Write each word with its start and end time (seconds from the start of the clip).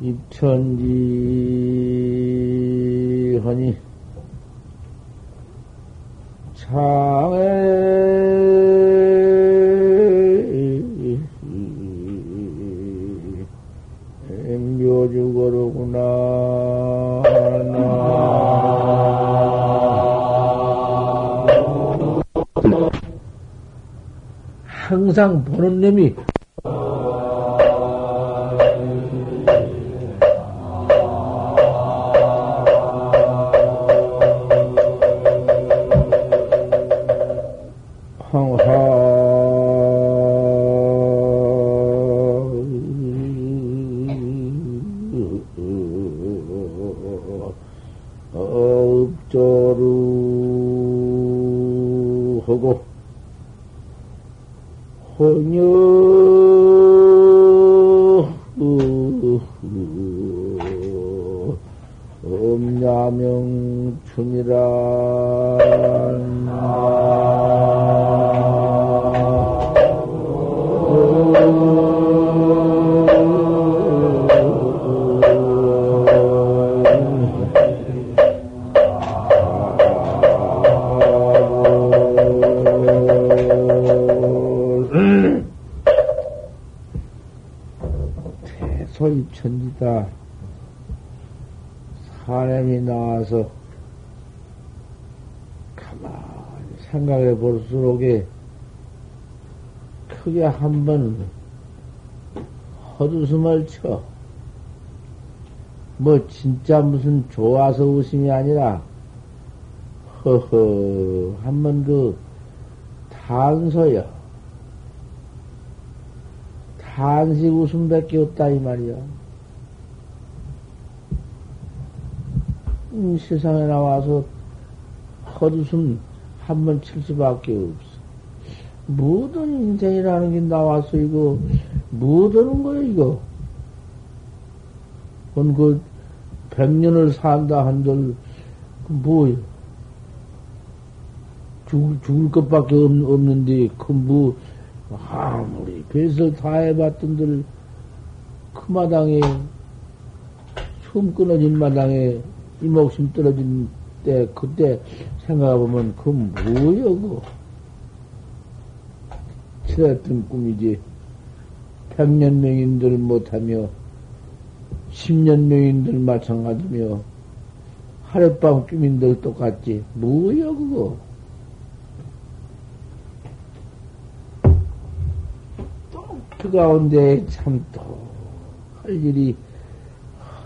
입천지 0.00 0.86
하니 3.42 3.76
항상 25.18 25.44
보는 25.44 25.80
놈이 25.80 26.14
그, 59.78 61.58
엄야명춘이란 62.24 63.58
크게 100.08 100.44
한번 100.44 101.26
헛웃음을 102.98 103.66
쳐. 103.66 104.02
뭐 105.98 106.26
진짜 106.28 106.80
무슨 106.80 107.28
좋아서 107.30 107.84
웃음이 107.84 108.30
아니라 108.30 108.80
허허 110.24 111.36
한번 111.42 111.84
그 111.84 112.16
탄소야. 113.10 114.04
탄식 116.80 117.52
웃음밖에 117.52 118.18
없다 118.18 118.48
이 118.48 118.58
말이야. 118.58 118.96
음, 122.92 123.18
세상에 123.18 123.66
나와서 123.66 124.24
헛웃음 125.40 126.07
한 126.48 126.64
번 126.64 126.80
칠 126.80 127.02
수밖에 127.02 127.52
없어. 127.52 127.98
모든 128.86 129.52
인생이라는 129.64 130.32
게 130.32 130.40
나와서 130.40 130.96
이거 130.96 131.38
뭐 131.90 132.30
하는 132.30 132.62
거야 132.62 132.80
이거? 132.80 133.20
그건 135.34 135.54
그 135.54 135.80
백년을 136.50 137.12
산다 137.12 137.66
한들 137.66 138.14
그 138.86 138.92
뭐야? 138.92 139.36
죽을, 141.68 141.98
죽을 142.02 142.30
것밖에 142.30 142.74
없, 142.76 142.90
없는데 142.92 143.68
그뭐 143.76 144.34
아무리 145.10 145.84
뱃을 145.90 146.34
다 146.34 146.54
해봤던들 146.54 147.44
그 148.54 148.72
마당에 148.72 149.20
숨 150.90 151.12
끊어진 151.14 151.58
마당에 151.58 152.18
이 152.62 152.64
목숨 152.64 153.12
떨어진 153.12 153.68
때 154.02 154.26
그때 154.34 154.80
생각해보면 155.28 155.94
그 155.96 156.08
뭐여 156.08 156.84
그거? 156.84 157.22
치렀던 159.66 160.28
꿈이지. 160.28 160.80
백년 161.90 162.40
명인들 162.40 162.96
못하며, 162.96 163.68
십년 164.90 165.48
명인들 165.48 165.98
마찬가지며, 165.98 167.00
하룻밤 168.04 168.66
꿈인들 168.66 169.20
똑같지. 169.20 169.84
뭐야, 169.94 170.46
그거? 170.46 170.96
또 175.92 176.18
그 176.38 176.50
가운데 176.50 177.26
참 177.26 177.62
또, 177.72 177.98
할 178.82 178.94
일이, 178.94 179.36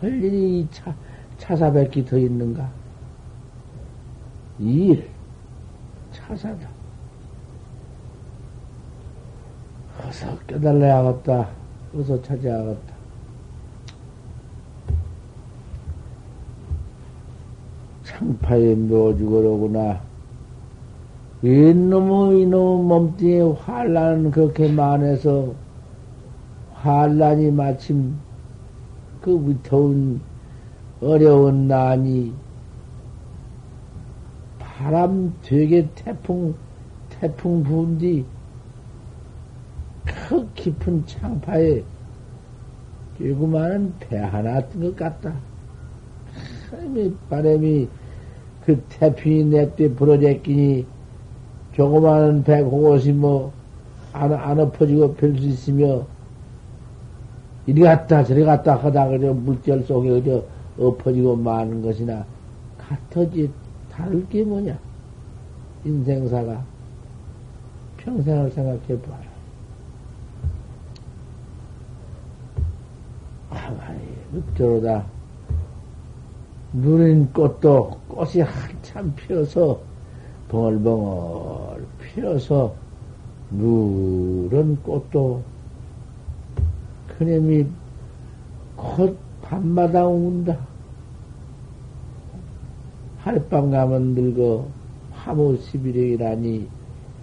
할 0.01 0.23
일이 0.23 0.67
차, 0.73 0.93
차사백기 1.39 2.05
더 2.05 2.19
있는가? 2.19 2.82
일, 4.59 5.09
차사다. 6.13 6.69
어서 10.01 10.39
깨달아야겠다. 10.47 11.49
어서 11.95 12.21
찾아야겠다. 12.23 12.93
창파에 18.05 18.75
묘죽으로구나. 18.75 20.01
이놈의 21.43 22.43
이놈 22.43 22.87
몸뚱이에 22.87 23.41
환란 23.59 24.31
그렇게 24.31 24.71
많아서 24.71 25.53
환란이 26.75 27.51
마침 27.51 28.17
그 29.21 29.49
위태운 29.49 30.21
어려운 31.01 31.67
난이 31.67 32.33
바람 34.83 35.33
되게 35.43 35.89
태풍 35.95 36.53
태풍 37.09 37.63
부운뒤 37.63 38.25
그 40.05 40.53
깊은 40.55 41.07
창파에 41.07 41.85
조그마한 43.17 43.95
배 44.01 44.19
하나 44.19 44.61
뜬 44.61 44.81
것 44.83 44.97
같다. 44.97 45.33
바람이, 46.69 47.15
바람이 47.31 47.89
그 48.65 48.83
태풍이 48.89 49.45
냅대 49.45 49.95
불어제끼니 49.95 50.85
조그마한 51.75 52.43
배 52.43 52.65
그것이 52.65 53.13
뭐, 53.13 53.53
안, 54.13 54.33
안 54.33 54.59
엎어지고 54.59 55.15
별수 55.15 55.47
있으며, 55.47 56.05
이리 57.67 57.83
갔다 57.83 58.25
저리 58.25 58.43
갔다 58.45 58.75
하다 58.75 59.11
그저 59.11 59.33
물결 59.33 59.85
속에 59.85 60.11
그저 60.11 60.43
엎어지고 60.77 61.37
마는 61.37 61.83
것이나 61.83 62.27
같아지 62.77 63.49
다를 63.93 64.27
게 64.29 64.43
뭐냐? 64.43 64.79
인생사가 65.85 66.65
평생을 67.99 68.51
생각해 68.51 69.01
봐라. 69.03 69.23
가만히 73.51 74.01
읊조로다. 74.35 75.05
누린 76.73 77.31
꽃도 77.33 78.01
꽃이 78.09 78.41
한참 78.41 79.15
피어서 79.15 79.79
벙얼벙얼 80.49 81.87
피어서 82.01 82.75
누런 83.51 84.77
꽃도 84.83 85.43
그놈이 87.09 87.67
곧 88.75 89.19
밤마다 89.43 90.07
운다. 90.07 90.72
하룻밤 93.25 93.71
가면 93.71 94.15
늙어 94.15 94.67
화무 95.13 95.57
시비령이라니 95.57 96.67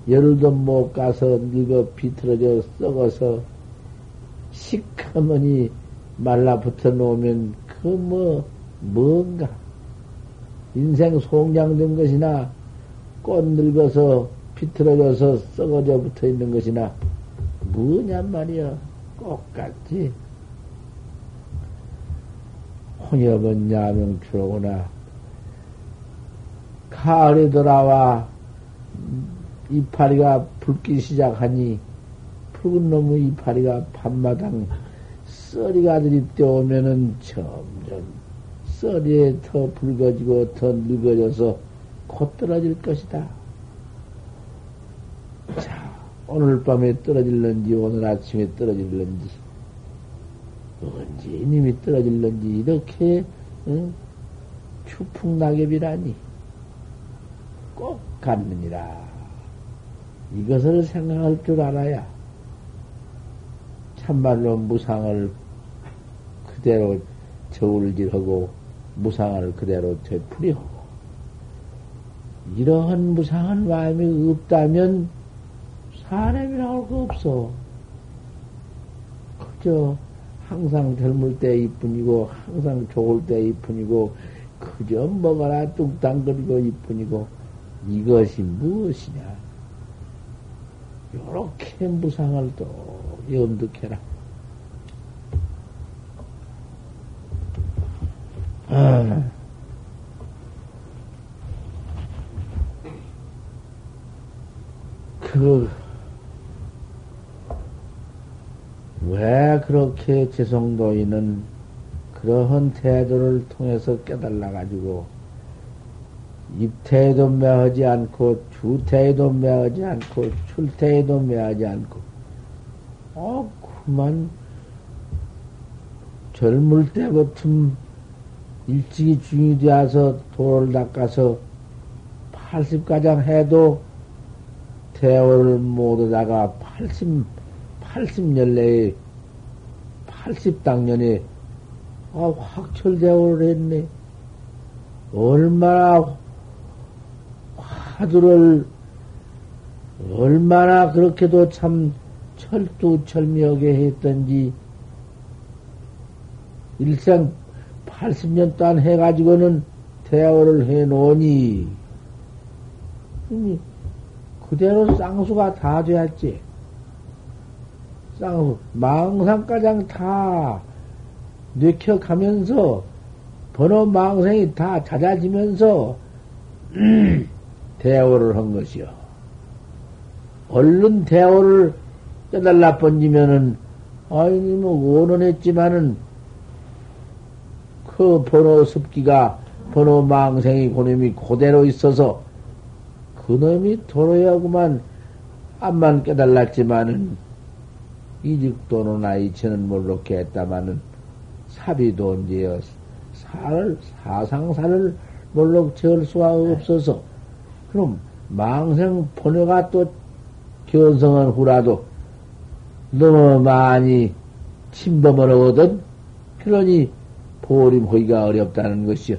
열도 0.09 0.51
못 0.51 0.93
가서 0.93 1.39
늙어 1.51 1.87
비틀어져 1.95 2.61
썩어서 2.79 3.41
시커머니 4.51 5.69
말라붙어 6.17 6.91
놓으면 6.91 7.53
그 7.67 7.87
뭐, 7.87 8.45
뭔가. 8.79 9.49
인생 10.75 11.19
송장된 11.19 11.95
것이나 11.95 12.49
꽃 13.21 13.43
늙어서 13.43 14.29
비틀어져서 14.55 15.37
썩어져 15.55 15.99
붙어 15.99 16.27
있는 16.27 16.51
것이나 16.51 16.93
뭐냔 17.73 18.31
말이야. 18.31 18.77
똑같지. 19.19 20.11
혼엽은 23.11 23.71
야명추로구나. 23.71 24.98
가을에 27.01 27.49
돌아와 27.49 28.27
이파리가 29.69 30.45
붉기 30.59 30.99
시작하니 30.99 31.79
붉은 32.53 32.89
놈의 32.89 33.27
이파리가 33.27 33.85
밤마당 33.93 34.67
썰이가 35.25 36.01
들이대 36.01 36.43
오면은 36.43 37.15
점점 37.21 38.03
썰이에 38.65 39.37
더 39.41 39.71
붉어지고 39.75 40.53
더 40.55 40.73
늙어져서 40.73 41.57
곧 42.07 42.35
떨어질 42.37 42.81
것이다. 42.81 43.29
자, 45.57 45.91
오늘 46.27 46.61
밤에 46.63 47.01
떨어질런지 47.01 47.73
오늘 47.75 48.05
아침에 48.05 48.53
떨어질런지 48.57 49.29
언제 50.83 51.29
이님이 51.29 51.81
떨어질런지 51.81 52.59
이렇게 52.59 53.23
응? 53.67 53.93
추풍 54.85 55.39
낙엽이라니 55.39 56.28
꼭 57.79 58.01
갖느니라. 58.19 59.09
이것을 60.35 60.83
생각할 60.83 61.41
줄 61.45 61.61
알아야 61.61 62.05
참말로 63.95 64.57
무상을 64.57 65.31
그대로 66.45 66.99
저울질하고 67.51 68.49
무상을 68.95 69.53
그대로 69.55 69.97
되풀이하고 70.03 70.67
이러한 72.57 73.13
무상한 73.15 73.67
마음이 73.67 74.29
없다면 74.31 75.09
사람이라고 76.09 76.83
할 76.83 76.89
거 76.89 77.01
없어. 77.03 77.51
그저 79.39 79.95
항상 80.47 80.97
젊을 80.97 81.39
때 81.39 81.57
이뿐이고 81.59 82.29
항상 82.45 82.87
좋을 82.91 83.25
때 83.25 83.41
이뿐이고 83.41 84.11
그저 84.59 85.07
먹어라 85.07 85.73
뚱땅거리고 85.75 86.59
이뿐이고 86.59 87.38
이것이 87.87 88.41
무엇이냐? 88.41 89.37
요렇게 91.13 91.87
무상을 91.87 92.51
또 92.55 92.99
염득해라. 93.31 93.97
아. 98.67 99.29
그, 105.21 105.69
왜 109.07 109.61
그렇게 109.65 110.29
재성도인은 110.29 111.43
그러한 112.13 112.73
태도를 112.73 113.47
통해서 113.47 113.97
깨달아가지고 114.03 115.18
입태에도 116.57 117.29
매하지 117.29 117.85
않고 117.85 118.43
주태에도 118.59 119.31
매하지 119.31 119.85
않고 119.85 120.25
출태에도 120.47 121.19
매하지 121.19 121.65
않고 121.65 121.99
어 123.15 123.51
그만 123.85 124.29
젊을 126.33 126.93
때부터 126.93 127.49
일찍이 128.67 129.19
중이 129.21 129.57
되어서 129.59 130.17
도를 130.35 130.71
닦아서 130.71 131.37
80가장 132.33 133.23
해도 133.23 133.81
대오를 134.93 135.59
못하다가 135.59 136.53
80, 136.53 137.23
80년 137.81 138.49
내에 138.49 138.95
80당년에 140.07 141.21
아, 142.13 142.33
확철대오를 142.37 143.49
했네. 143.49 143.87
얼마나 145.13 146.17
화두를 147.99 148.65
얼마나 150.17 150.89
그렇게도 150.93 151.49
참 151.49 151.93
철두철미하게 152.37 153.75
했던지 153.75 154.53
일생 156.79 157.33
80년 157.85 158.55
동안 158.55 158.79
해가지고는 158.79 159.63
대화를 160.05 160.65
해놓으니 160.65 161.67
그대로 164.49 164.95
쌍수가 164.95 165.55
다 165.55 165.83
되었지. 165.83 166.39
쌍수 168.17 168.57
망상가장 168.73 169.85
다 169.87 170.61
뇌켜가면서 171.53 172.81
번호 173.51 173.85
망상이 173.85 174.55
다 174.55 174.81
잦아지면서 174.83 175.97
대오를 177.79 178.35
한 178.35 178.53
것이요. 178.53 178.87
얼른 180.49 181.05
대오를 181.05 181.73
깨달라 182.31 182.77
번지면은, 182.77 183.57
아니, 184.09 184.39
뭐, 184.39 184.99
원원했지만은, 184.99 185.97
그 187.87 188.23
번호 188.23 188.65
습기가, 188.65 189.39
번호 189.73 190.01
망생이 190.01 190.69
고놈이 190.69 191.13
그대로 191.13 191.65
있어서, 191.65 192.21
그놈이 193.27 193.81
도로야구만, 193.87 194.81
암만 195.59 196.03
깨달았지만은, 196.03 197.17
이직도는 198.23 199.05
아이치는 199.05 199.67
모르게 199.67 200.19
했다마는, 200.19 200.81
사비도 201.49 202.11
언제여, 202.11 202.59
살, 203.13 203.77
사상사를 204.03 204.95
몰록 205.33 205.75
지을 205.75 206.05
수가 206.05 206.33
없어서, 206.33 207.08
그럼 207.71 207.99
망생 208.27 209.07
번뇌가 209.15 209.69
또 209.69 209.91
견성한 210.67 211.29
후라도 211.29 211.83
너무 212.91 213.39
많이 213.41 214.13
침범을 214.71 215.31
하거든? 215.31 215.81
그러니 216.39 216.91
보림하기가 217.41 218.25
어렵다는 218.25 218.85
것이요. 218.85 219.17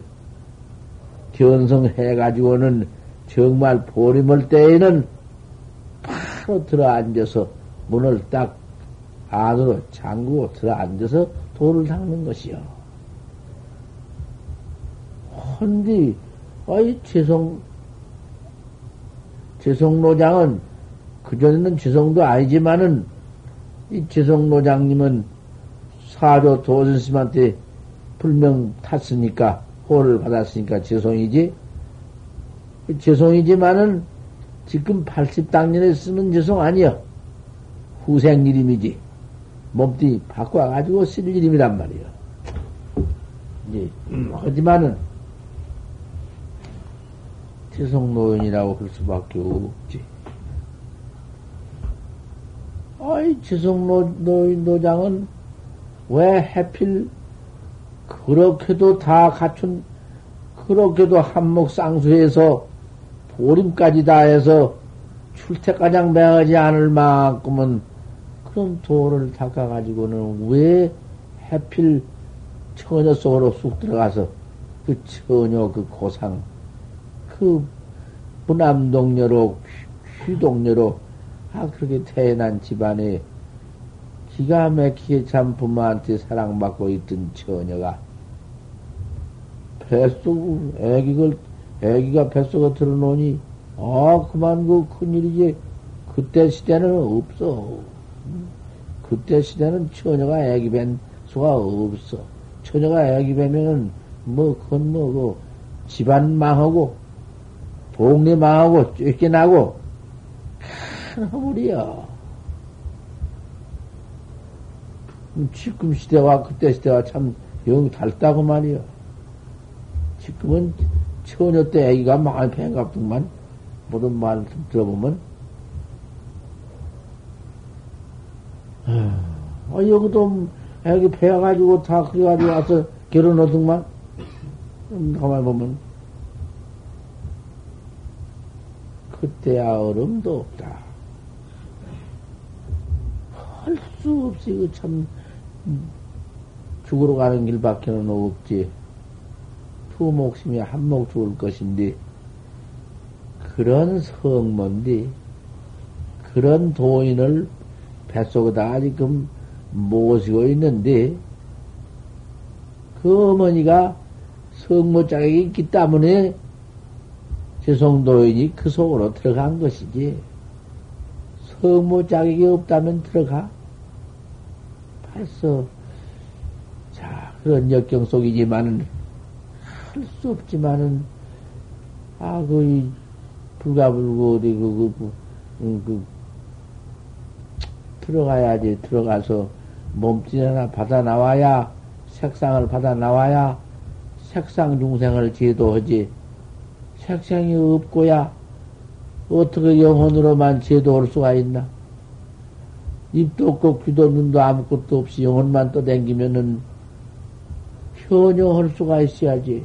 견성해가지고는 1.33 2.87
정말 3.26 3.85
보림할 3.87 4.49
때에는 4.49 5.07
바로 6.02 6.66
들어 6.66 6.88
앉아서 6.88 7.49
문을 7.88 8.21
딱 8.30 8.57
안으로 9.30 9.80
잠그고 9.90 10.52
들어 10.52 10.75
앉아서 10.75 11.28
돌을 11.54 11.87
닦는 11.87 12.25
것이요. 12.25 12.59
헌디, 15.33 16.16
아이, 16.66 16.99
죄송, 17.04 17.61
재성노장은 19.61 20.61
그전에는 21.25 21.76
재성도 21.76 22.25
아니지만은 22.25 23.05
이 23.90 24.05
재성노장님은 24.09 25.25
사조 26.09 26.62
도선스님한테 26.62 27.57
불명 28.19 28.75
탔으니까 28.83 29.62
호를 29.88 30.21
받았으니까 30.21 30.83
재성이지. 30.83 31.52
재성이지만은 32.99 34.02
지금 34.67 35.05
80당년에 35.05 35.95
쓰는 35.95 36.33
재성 36.33 36.61
아니여. 36.61 37.00
후생 38.05 38.47
이름이지. 38.47 38.97
몸띠 39.73 40.21
바꿔가지고 40.29 41.05
쓸 41.05 41.29
이름이란 41.29 41.79
말이여. 41.79 42.00
이제 43.69 43.88
하지만은 44.33 44.97
지성노인이라고 47.80 48.76
할 48.78 48.88
수밖에 48.90 49.40
없지. 49.40 50.00
아이, 53.00 53.40
지성노인 53.40 54.64
노장은 54.64 55.26
왜 56.10 56.42
해필 56.42 57.08
그렇게도 58.06 58.99
다 58.99 59.30
갖춘, 59.30 59.82
그렇게도 60.66 61.20
한몫 61.20 61.70
쌍수해서 61.70 62.66
보림까지 63.37 64.04
다 64.04 64.18
해서 64.18 64.75
출퇴가장 65.34 66.12
매하지 66.12 66.56
않을 66.56 66.90
만큼은 66.90 67.80
그런 68.44 68.82
도를 68.82 69.32
닦아가지고는 69.32 70.49
왜 70.50 70.92
해필 71.50 72.02
처녀 72.75 73.14
속으로 73.14 73.52
쑥 73.52 73.80
들어가서 73.80 74.28
그 74.84 74.99
처녀 75.04 75.70
그 75.72 75.87
고상 75.88 76.42
그 77.40 77.66
부남동녀로 78.47 79.56
휘동녀로 80.26 80.99
아 81.54 81.68
그렇게 81.70 82.04
태어난 82.04 82.61
집안에 82.61 83.20
기가 84.28 84.70
막히게 84.70 85.25
참 85.25 85.56
부모한테 85.56 86.18
사랑받고 86.18 86.90
있던 86.90 87.30
처녀가 87.35 87.99
뱃속, 89.90 90.75
애기를, 90.78 91.37
애기가 91.82 92.30
뱃속에 92.30 92.75
들어놓으니, 92.75 93.40
아, 93.76 94.25
그만 94.30 94.64
그 94.66 94.87
큰일이지. 94.87 95.56
그때 96.14 96.49
시대는 96.49 96.97
없어. 96.97 97.78
그때 99.02 99.42
시대는 99.42 99.90
처녀가 99.92 100.47
애기 100.47 100.70
뵌 100.70 100.97
수가 101.26 101.56
없어. 101.56 102.18
처녀가 102.62 103.18
애기 103.18 103.35
뵈면은, 103.35 103.90
뭐, 104.26 104.56
그건 104.59 104.92
뭐, 104.92 105.12
그, 105.12 105.37
집안 105.88 106.37
망하고, 106.37 106.94
동네 108.00 108.35
망하고, 108.35 108.95
쫓겨나고, 108.95 109.78
큰 111.14 111.25
허물이야. 111.25 112.09
지금 115.52 115.92
시대와 115.92 116.42
그때 116.42 116.73
시대와 116.73 117.04
참 117.04 117.35
영 117.66 117.90
달다고 117.90 118.42
말이야. 118.42 118.80
지금은 120.19 120.73
처녀 121.25 121.62
때 121.71 121.90
애기가 121.90 122.16
많이 122.16 122.50
팽갑더만 122.50 123.28
모든 123.90 124.12
말 124.19 124.45
들어보면 124.71 125.19
아, 128.87 129.76
여기도 129.76 130.49
애기 130.85 131.11
배워가지고 131.11 131.83
다 131.83 132.02
그래가지고 132.04 132.50
와서 132.50 132.87
결혼하더만 133.11 133.85
음, 134.92 135.19
가만 135.21 135.45
보면 135.45 135.76
그때야 139.21 139.77
얼음도 139.77 140.41
없다. 140.41 140.79
할 143.65 143.77
수 144.00 144.27
없이 144.27 144.50
그 144.53 144.71
참 144.73 145.07
죽으러 146.87 147.15
가는 147.15 147.45
길밖에는 147.45 148.09
없지. 148.09 148.69
두 149.97 150.05
목숨이 150.11 150.59
한 150.59 150.81
목 150.89 151.11
죽을 151.11 151.37
것인데, 151.37 151.95
그런 153.55 154.00
성문디, 154.00 155.09
그런 156.33 156.73
도인을 156.73 157.47
뱃속에다 158.09 158.81
지금 158.81 159.29
모시고 159.73 160.45
있는데, 160.49 161.15
그 163.03 163.31
어머니가 163.33 163.95
성모 164.55 165.07
자격이 165.07 165.43
있기 165.43 165.71
때문에 165.71 166.35
재성도인이 167.64 168.55
그 168.57 168.69
속으로 168.71 169.12
들어간 169.14 169.59
것이지. 169.61 170.23
성모 171.61 172.07
자격이 172.07 172.47
없다면 172.47 173.02
들어가? 173.02 173.50
벌써, 175.12 175.67
자, 176.93 177.33
그런 177.43 177.71
역경 177.71 178.05
속이지만은, 178.05 178.87
할 179.93 180.05
수 180.21 180.31
없지만은, 180.31 181.05
아, 182.19 182.45
그, 182.49 182.62
이, 182.64 182.90
불가불고, 183.59 184.37
어디, 184.37 184.52
그, 184.55 184.61
그, 184.61 184.95
그, 184.99 185.12
음, 185.61 185.83
그, 185.85 186.07
들어가야지. 188.00 188.79
들어가서 188.83 189.49
몸짓 189.93 190.40
하나 190.40 190.71
받아 190.71 191.02
나와야, 191.02 191.73
색상을 192.07 192.69
받아 192.69 192.95
나와야, 192.95 193.59
색상 194.19 194.79
중생을 194.79 195.33
제도하지. 195.33 196.11
색상이 197.00 197.54
없고야, 197.54 198.33
어떻게 199.28 199.80
영혼으로만 199.80 200.61
제도할 200.61 201.07
수가 201.07 201.33
있나? 201.35 201.66
입도 203.12 203.49
없고 203.49 203.80
귀도 203.80 204.09
눈도 204.09 204.40
아무것도 204.40 204.99
없이 204.99 205.25
영혼만 205.25 205.73
떠댕기면은 205.73 206.61
현여할 207.95 208.69
수가 208.71 209.00
있어야지. 209.02 209.64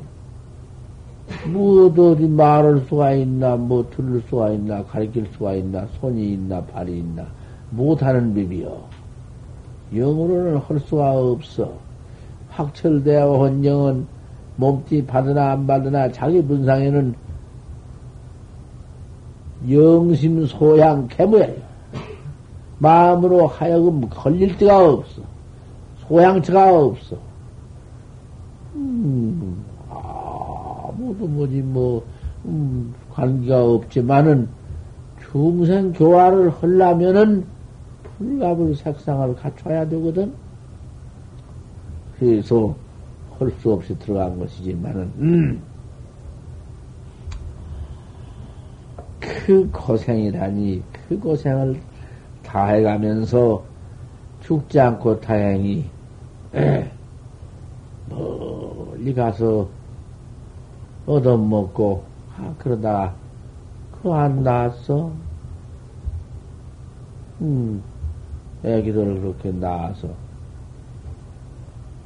뭐 1.51 1.87
어디 1.87 2.27
말할 2.27 2.81
수가 2.87 3.13
있나, 3.13 3.55
뭐 3.55 3.87
들을 3.89 4.21
수가 4.29 4.51
있나, 4.51 4.83
가르칠 4.83 5.27
수가 5.33 5.53
있나, 5.55 5.87
손이 5.99 6.33
있나, 6.33 6.61
발이 6.61 6.99
있나, 6.99 7.25
못하는 7.71 8.33
법이요. 8.33 8.83
영으로는 9.93 10.57
할 10.57 10.79
수가 10.79 11.17
없어. 11.17 11.73
확철되어 12.49 13.29
온 13.29 13.65
영은 13.65 14.07
몸띠 14.55 15.05
받으나 15.05 15.51
안 15.51 15.67
받으나 15.67 16.11
자기 16.11 16.41
분상에는 16.41 17.24
영심 19.69 20.45
소양 20.45 21.07
개무예요. 21.07 21.55
마음으로 22.79 23.47
하여금 23.47 24.07
걸릴 24.09 24.57
데가 24.57 24.93
없어. 24.93 25.21
소양처가 26.07 26.77
없어. 26.77 27.17
음, 28.75 29.63
아무도 29.89 31.25
뭐지, 31.27 31.61
뭐, 31.61 32.03
음, 32.45 32.93
관계가 33.11 33.63
없지만은, 33.63 34.47
중생 35.31 35.93
교화를 35.93 36.49
하려면은, 36.49 37.45
불갑을 38.17 38.75
색상을 38.75 39.35
갖춰야 39.35 39.87
되거든? 39.89 40.33
그래서, 42.19 42.75
할 43.39 43.51
수 43.59 43.73
없이 43.73 43.97
들어간 43.99 44.37
것이지만은, 44.39 45.11
음, 45.17 45.61
그 49.35 49.69
고생이라니, 49.71 50.81
그 51.09 51.19
고생을 51.19 51.79
다 52.43 52.67
해가면서 52.67 53.63
죽지 54.41 54.79
않고 54.79 55.19
다행히 55.19 55.85
멀리 58.09 59.13
가서 59.13 59.67
얻어먹고 61.05 62.03
아, 62.37 62.53
그러다 62.57 63.13
그안 64.01 64.43
낳았어. 64.43 65.11
음, 67.41 67.83
애기들을 68.63 69.19
그렇게 69.19 69.51
낳아서 69.51 70.09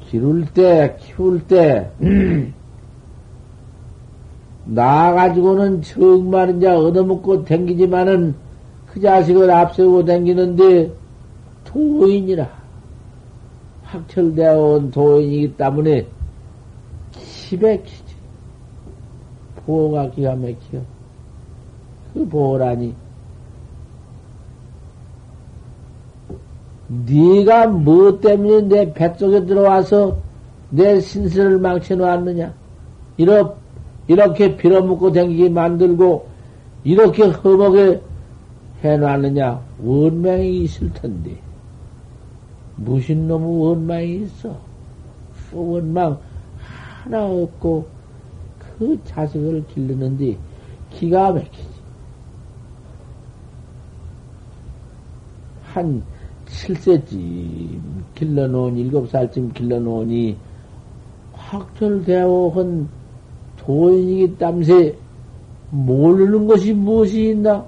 기를 0.01 0.45
때 0.53 0.98
키울 1.00 1.45
때 1.45 1.91
나가지고는 4.71 5.81
정말 5.81 6.55
이제 6.55 6.67
얻어먹고 6.67 7.45
댕기지만은 7.45 8.35
그 8.88 9.01
자식을 9.01 9.49
앞세우고 9.49 10.05
다니는데 10.05 10.91
도인이라. 11.63 12.47
확철되어 13.83 14.61
온 14.61 14.91
도인이기 14.91 15.55
때문에 15.57 16.05
기백히지. 17.11 18.15
보호가 19.65 20.11
기가 20.11 20.35
막혀. 20.35 20.79
그 22.13 22.27
보호라니. 22.27 22.93
네가 26.88 27.67
뭐 27.67 28.19
때문에 28.19 28.61
내 28.61 28.93
뱃속에 28.93 29.45
들어와서 29.45 30.17
내 30.71 30.99
신세를 30.99 31.59
망쳐놓았느냐? 31.59 32.53
이렇게, 33.17 33.58
이렇게 34.09 34.57
빌어먹고 34.57 35.11
댕기게 35.11 35.49
만들고 35.49 36.27
이렇게 36.83 37.23
허먹에 37.25 38.01
해놨느냐? 38.83 39.61
원망이 39.83 40.63
있을 40.63 40.91
텐데. 40.93 41.37
무슨 42.75 43.27
놈의 43.27 43.61
원망이 43.61 44.23
있어? 44.23 44.57
원망 45.53 46.17
하나 47.03 47.25
없고 47.25 47.85
그 48.57 48.99
자식을 49.05 49.65
기르는데 49.67 50.37
기가 50.89 51.31
막히지. 51.31 51.69
한 55.65 56.01
7세쯤 56.47 57.79
길러놓은, 58.15 58.75
7살쯤 58.75 59.53
길러놓으니 59.53 60.35
확철되어 61.33 62.51
한 62.55 62.89
도인이기 63.69 64.39
땀새 64.39 64.95
모르는 65.69 66.47
것이 66.47 66.73
무엇이 66.73 67.29
있나? 67.29 67.63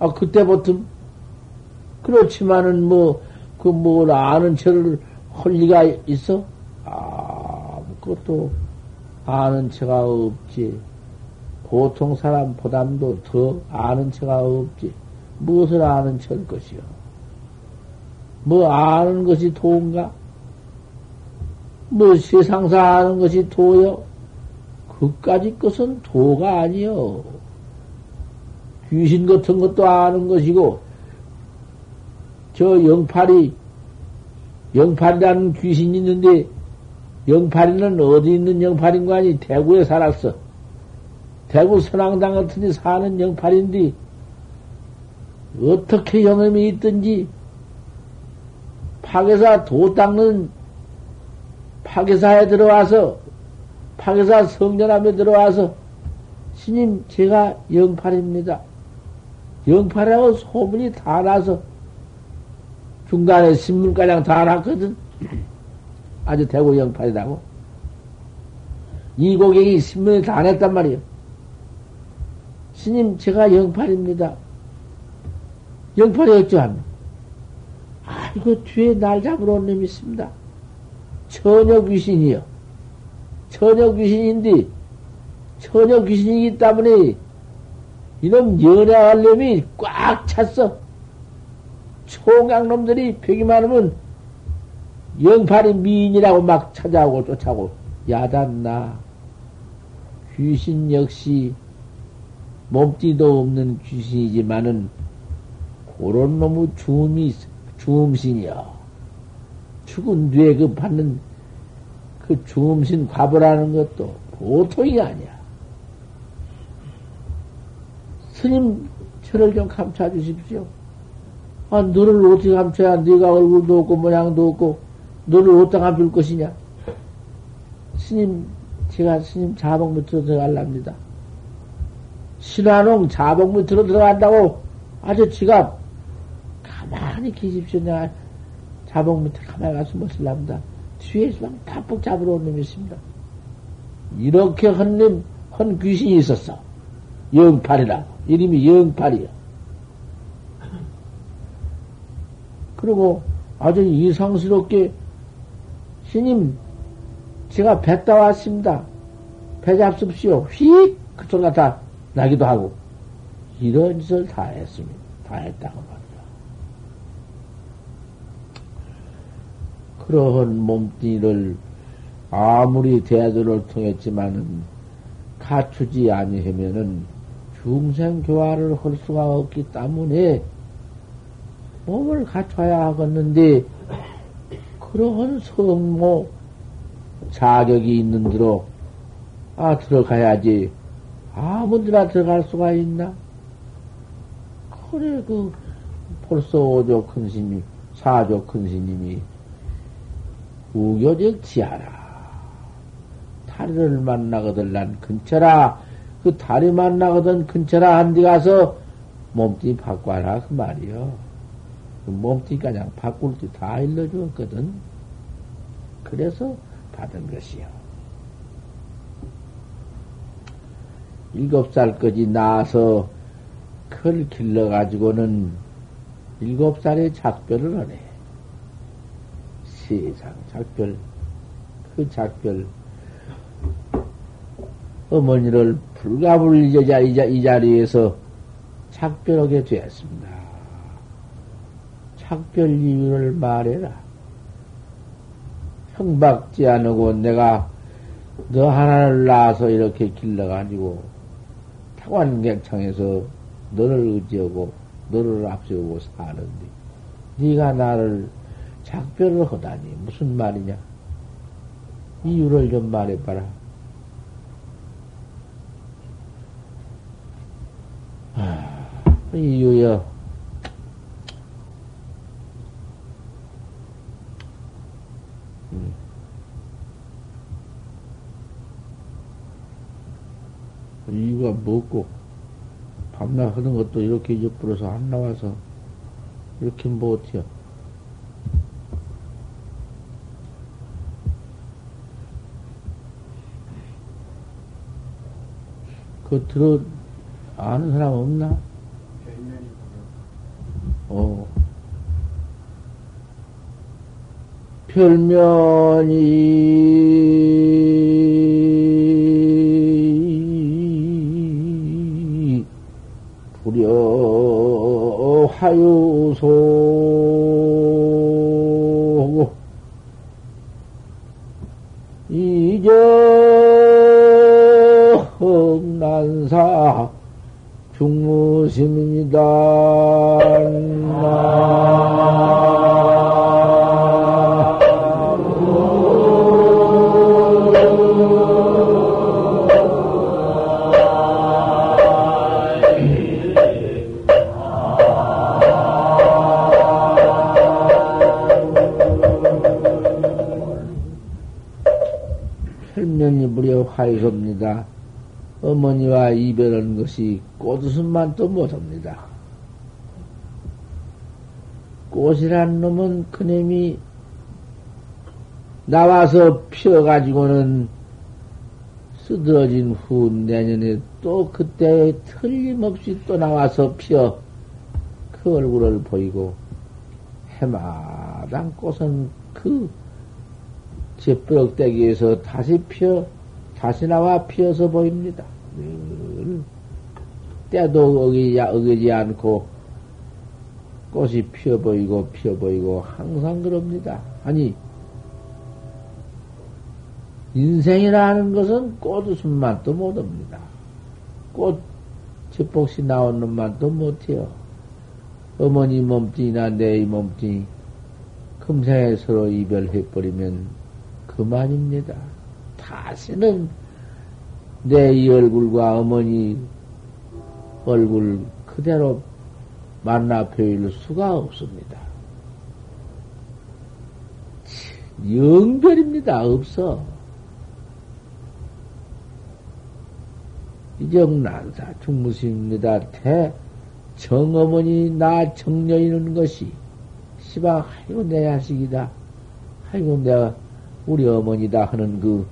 아, 0.00 0.08
그때부터, 0.12 0.76
그렇지만은 2.02 2.82
뭐, 2.82 3.22
그 3.56 3.68
뭘 3.68 4.10
아는 4.10 4.56
체를 4.56 4.98
할 5.32 5.52
리가 5.52 5.84
있어? 6.08 6.42
아, 6.84 7.78
그것도 8.00 8.50
아는 9.24 9.70
체가 9.70 10.04
없지. 10.04 10.80
보통 11.68 12.16
사람보담도 12.16 13.18
더 13.22 13.56
아는 13.70 14.10
체가 14.10 14.38
없지. 14.38 14.92
무엇을 15.38 15.80
아는 15.80 16.18
체일 16.18 16.44
것이요? 16.48 16.80
뭐 18.42 18.68
아는 18.68 19.22
것이 19.22 19.54
도인가? 19.54 20.10
뭐 21.88 22.16
세상사 22.16 22.96
아는 22.98 23.20
것이 23.20 23.48
도요? 23.48 24.02
그까지 24.98 25.58
것은 25.58 26.00
도가 26.02 26.62
아니요. 26.62 27.22
귀신 28.88 29.26
같은 29.26 29.58
것도 29.58 29.86
아는 29.86 30.28
것이고, 30.28 30.80
저 32.54 32.82
영팔이, 32.82 33.52
영팔이라는 34.74 35.52
귀신이 35.54 35.98
있는데, 35.98 36.46
영팔이는 37.28 38.00
어디 38.00 38.34
있는 38.34 38.62
영팔인관이 38.62 39.40
대구에 39.40 39.84
살았어. 39.84 40.34
대구 41.48 41.80
선왕당 41.80 42.34
같은 42.34 42.62
데 42.62 42.72
사는 42.72 43.20
영팔인데, 43.20 43.92
어떻게 45.62 46.24
영험이 46.24 46.68
있든지, 46.68 47.26
파괴사 49.02 49.64
도 49.64 49.94
닦는 49.94 50.48
파괴사에 51.84 52.46
들어와서, 52.46 53.25
파괴사 54.06 54.44
성전함에 54.44 55.16
들어와서, 55.16 55.74
스님, 56.54 57.04
제가 57.08 57.56
영팔입니다. 57.72 58.60
영팔이라고 59.66 60.32
소문이 60.34 60.92
다 60.92 61.22
나서, 61.22 61.60
중간에 63.08 63.52
신문가량 63.54 64.22
다 64.22 64.44
났거든. 64.44 64.96
아주 66.24 66.46
대구 66.46 66.78
영팔이라고. 66.78 67.40
이 69.16 69.36
고객이 69.36 69.80
신문에 69.80 70.22
다 70.22 70.40
냈단 70.40 70.72
말이에요. 70.72 70.98
스님, 72.74 73.18
제가 73.18 73.52
영팔입니다. 73.52 74.36
영팔이 75.98 76.30
어쩌합니까? 76.30 76.84
아, 78.04 78.32
이거 78.36 78.54
뒤에 78.62 78.94
날 78.94 79.20
잡으러 79.20 79.54
온 79.54 79.66
놈이 79.66 79.84
있습니다. 79.86 80.30
처녀 81.28 81.84
귀신이요. 81.84 82.55
처녀 83.56 83.90
귀신인데, 83.94 84.66
처녀 85.60 86.04
귀신이기 86.04 86.58
때문에 86.58 87.16
이놈 88.20 88.60
연애할 88.60 89.22
놈이 89.22 89.64
꽉 89.78 90.26
찼어. 90.26 90.76
총각놈들이 92.04 93.16
벽이 93.16 93.44
많으면 93.44 93.94
영팔이 95.22 95.72
미인이라고 95.72 96.42
막 96.42 96.74
찾아오고 96.74 97.24
쫓아오고 97.24 97.70
야단나 98.10 98.98
귀신 100.36 100.92
역시 100.92 101.54
몸띠도 102.68 103.40
없는 103.40 103.78
귀신이지만은 103.84 104.90
그런 105.96 106.38
놈의 106.38 106.68
주음이 106.76 107.34
주음신이여 107.78 108.76
죽은 109.86 110.30
뒤에 110.30 110.56
그 110.56 110.74
받는 110.74 111.18
그 112.26 112.44
주음신 112.44 113.08
과보라는 113.08 113.72
것도 113.72 114.14
보통이 114.32 115.00
아니야. 115.00 115.36
스님 118.32 118.88
저를 119.22 119.54
좀 119.54 119.68
감춰 119.68 120.10
주십시오. 120.10 120.66
아, 121.70 121.82
너를 121.82 122.24
어떻게 122.32 122.54
감춰야 122.54 122.96
네가 122.96 123.32
얼굴도 123.32 123.80
없고 123.80 123.96
모양도 123.96 124.48
없고 124.50 124.78
너를 125.26 125.62
어디다 125.62 125.80
감출 125.80 126.12
것이냐? 126.12 126.52
스님, 127.96 128.46
제가 128.90 129.20
스님 129.20 129.56
자복 129.56 129.94
밑으로 129.94 130.24
들어갈랍니다. 130.24 130.94
신화농 132.38 133.08
자복 133.08 133.56
밑으로 133.56 133.86
들어간다고 133.86 134.60
아주 135.02 135.28
지가 135.30 135.76
가만히 136.62 137.32
계십시오. 137.32 137.80
내가 137.80 138.08
자복 138.86 139.22
밑에 139.22 139.40
가만히 139.44 139.74
가서 139.74 139.98
못쓸랍니다 139.98 140.60
뒤에서 141.12 141.46
막 141.46 141.64
팍팍 141.64 142.02
잡으러 142.02 142.32
온 142.32 142.44
놈이 142.44 142.60
있습니다. 142.60 142.96
이렇게 144.18 144.68
헌 144.68 144.98
놈, 144.98 145.24
헌 145.58 145.78
귀신이 145.78 146.16
있었어. 146.18 146.58
영팔이라고. 147.34 148.04
이름이 148.28 148.66
영팔이야. 148.66 149.28
그리고 152.76 153.22
아주 153.58 153.82
이상스럽게 153.82 154.92
스님, 156.08 156.56
제가 157.48 157.80
배 157.80 158.04
따왔습니다. 158.04 158.84
배 159.62 159.76
잡습시오. 159.76 160.46
휙! 160.50 160.96
그 161.16 161.26
소리가 161.28 161.52
다 161.52 161.80
나기도 162.14 162.44
하고. 162.44 162.72
이런 163.60 163.98
짓을 164.00 164.26
다 164.26 164.44
했습니다. 164.44 164.94
다 165.26 165.36
했다고 165.36 165.74
말이야. 165.74 165.96
그러한 170.06 170.58
몸뚱이를 170.58 171.56
아무리 172.30 173.02
대도를 173.02 173.66
통했지만은 173.66 174.62
갖추지 175.38 176.10
아니하면은 176.10 177.04
중생 177.62 178.22
교화를 178.22 178.76
할 178.76 178.96
수가 179.04 179.28
없기 179.28 179.64
때문에 179.72 180.42
몸을 181.86 182.24
갖춰야 182.24 182.86
하겠는데 182.86 183.64
그러한 184.80 185.40
성모 185.40 186.28
자격이 187.30 187.98
있는 187.98 188.30
대로 188.30 188.64
아 189.56 189.78
들어가야지 189.78 190.70
아무데나 191.34 192.08
들어갈 192.08 192.42
수가 192.44 192.72
있나? 192.72 193.12
그래 194.90 195.22
그 195.26 195.52
벌써 196.28 196.58
오조 196.58 197.06
큰 197.06 197.28
스님 197.28 197.62
사조 197.94 198.44
큰 198.46 198.68
스님이 198.68 199.20
우교적 200.76 201.42
지하라 201.42 202.06
다리를 203.46 204.00
만나거든 204.00 204.72
난 204.72 205.00
근처라 205.00 205.80
그 206.22 206.36
다리 206.36 206.70
만나거든 206.70 207.46
근처라 207.46 207.98
한데 207.98 208.22
가서 208.22 208.76
몸뚱이 209.32 209.76
바꿔라 209.76 210.40
그 210.40 210.54
말이요. 210.54 211.12
그 212.04 212.10
몸뚱이 212.10 212.58
그냥 212.58 212.90
바꿀 212.96 213.36
때 213.38 213.46
다 213.52 213.78
일러주었거든. 213.80 214.72
그래서 216.02 216.56
받은 216.92 217.30
것이요. 217.30 217.66
일곱 221.34 221.72
살까지 221.72 222.28
나서 222.28 223.08
클 223.90 224.28
길러가지고는 224.30 225.52
일곱 226.40 226.80
살에 226.80 227.12
작별을 227.12 227.78
하네. 227.78 228.05
세상 229.86 230.34
작별, 230.50 230.96
그 231.94 232.08
작별, 232.10 232.66
어머니를 235.10 235.78
불가불 235.94 236.64
이, 236.64 236.86
자, 236.86 236.98
이 236.98 237.42
자리에서 237.42 238.16
작별하게 238.90 239.62
되었습니다. 239.62 240.28
작별 242.16 242.70
이유를 242.70 243.32
말해라. 243.32 243.92
형박지 245.94 246.66
않고 246.66 247.12
내가 247.14 247.68
너 248.48 248.68
하나를 248.68 249.24
낳아서 249.24 249.70
이렇게 249.70 250.10
길러가지고 250.10 251.02
타관객창에서 252.00 253.22
너를 253.70 253.98
의지하고 253.98 254.72
너를 255.10 255.46
앞세우고 255.46 256.00
사는데 256.00 256.66
네가 257.36 257.72
나를 257.72 258.28
작별을 258.86 259.50
하다니 259.52 259.96
무슨 260.04 260.36
말이냐? 260.36 260.78
이유를 262.24 262.70
좀 262.70 262.88
말해봐라. 262.88 263.44
아, 268.36 268.88
이유여. 269.34 270.14
이유가 281.08 281.50
뭐고, 281.50 282.06
밤낮 283.12 283.56
하는 283.56 283.74
것도 283.74 284.00
이렇게 284.00 284.42
옆으로서 284.42 284.88
안 284.90 285.10
나와서, 285.10 285.54
이렇게 286.60 286.88
못해요. 286.88 287.55
그 296.28 296.44
들어, 296.48 296.80
아는 297.56 297.92
사람 297.92 298.12
없나? 298.12 298.58
어. 301.08 301.46
별면이 304.88 305.36
불여 313.62 315.48
하유소 315.52 316.56
이제 322.28 323.55
산사 326.26 327.08
중무심입니다. 327.96 329.38
설명이 352.94 353.46
무려 353.46 353.82
화이겁니다. 353.82 354.95
어머니와 355.66 356.30
이별한 356.30 356.96
것이 356.96 357.40
꽃웃음만 357.58 358.36
또 358.36 358.48
못합니다. 358.48 359.24
꽃이란 362.10 362.80
놈은 362.80 363.26
그놈이 363.32 363.98
나와서 365.86 366.62
피어가지고는 366.70 367.88
쓰러진 369.18 369.92
후 369.92 370.30
내년에 370.30 371.00
또 371.20 371.50
그때 371.52 372.14
틀림없이 372.24 373.18
또 373.26 373.36
나와서 373.36 373.92
피어 373.96 374.38
그 375.32 375.56
얼굴을 375.56 376.00
보이고 376.02 376.54
해마당 377.58 378.72
꽃은 378.76 379.28
그 379.52 379.90
제뿌럭대기에서 381.18 382.40
다시 382.42 382.78
피어 382.88 383.26
다시 383.76 384.06
나와 384.06 384.46
피어서 384.46 384.88
보입니다. 384.88 385.44
때도 387.70 388.26
어기지, 388.26 388.60
어기지 388.60 389.12
않고 389.12 389.66
꽃이 391.12 391.42
피어 391.42 391.78
보이고 391.78 392.28
피어 392.28 392.54
보이고 392.56 393.00
항상 393.00 393.62
그럽니다. 393.62 394.20
아니 394.44 394.74
인생이라는 397.54 398.52
것은 398.52 399.00
꽃웃음만도 399.00 399.94
못합니다. 399.94 400.58
꽃 401.52 401.80
제복시 402.50 403.02
나오는 403.02 403.48
만도 403.48 403.88
못해요. 403.90 404.48
어머니 405.58 406.00
몸뚱이나 406.00 406.68
내 406.70 407.04
몸뚱이 407.04 407.64
금생에 408.60 409.16
서로 409.16 409.48
이별해버리면 409.48 410.66
그만입니다. 411.26 412.14
다시는 412.76 413.68
내 414.88 415.12
이 415.12 415.28
얼굴과 415.28 415.98
어머니 415.98 416.56
얼굴 417.84 418.38
그대로 418.64 419.20
만나 420.02 420.48
뵈일 420.48 420.90
수가 420.92 421.34
없습니다. 421.36 421.98
영별입니다. 425.28 426.44
없어. 426.44 427.02
이정난사 431.00 431.94
중무심입니다. 432.00 433.00
대 433.10 433.52
정어머니 434.14 435.10
나 435.10 435.52
정녀이는 435.54 436.32
것이 436.34 436.70
시방 437.40 437.84
아이고 438.06 438.22
내 438.22 438.44
자식이다. 438.44 439.10
아이고 439.92 440.18
내가 440.18 440.54
우리 441.06 441.26
어머니다 441.26 441.86
하는 441.86 442.20
그, 442.20 442.46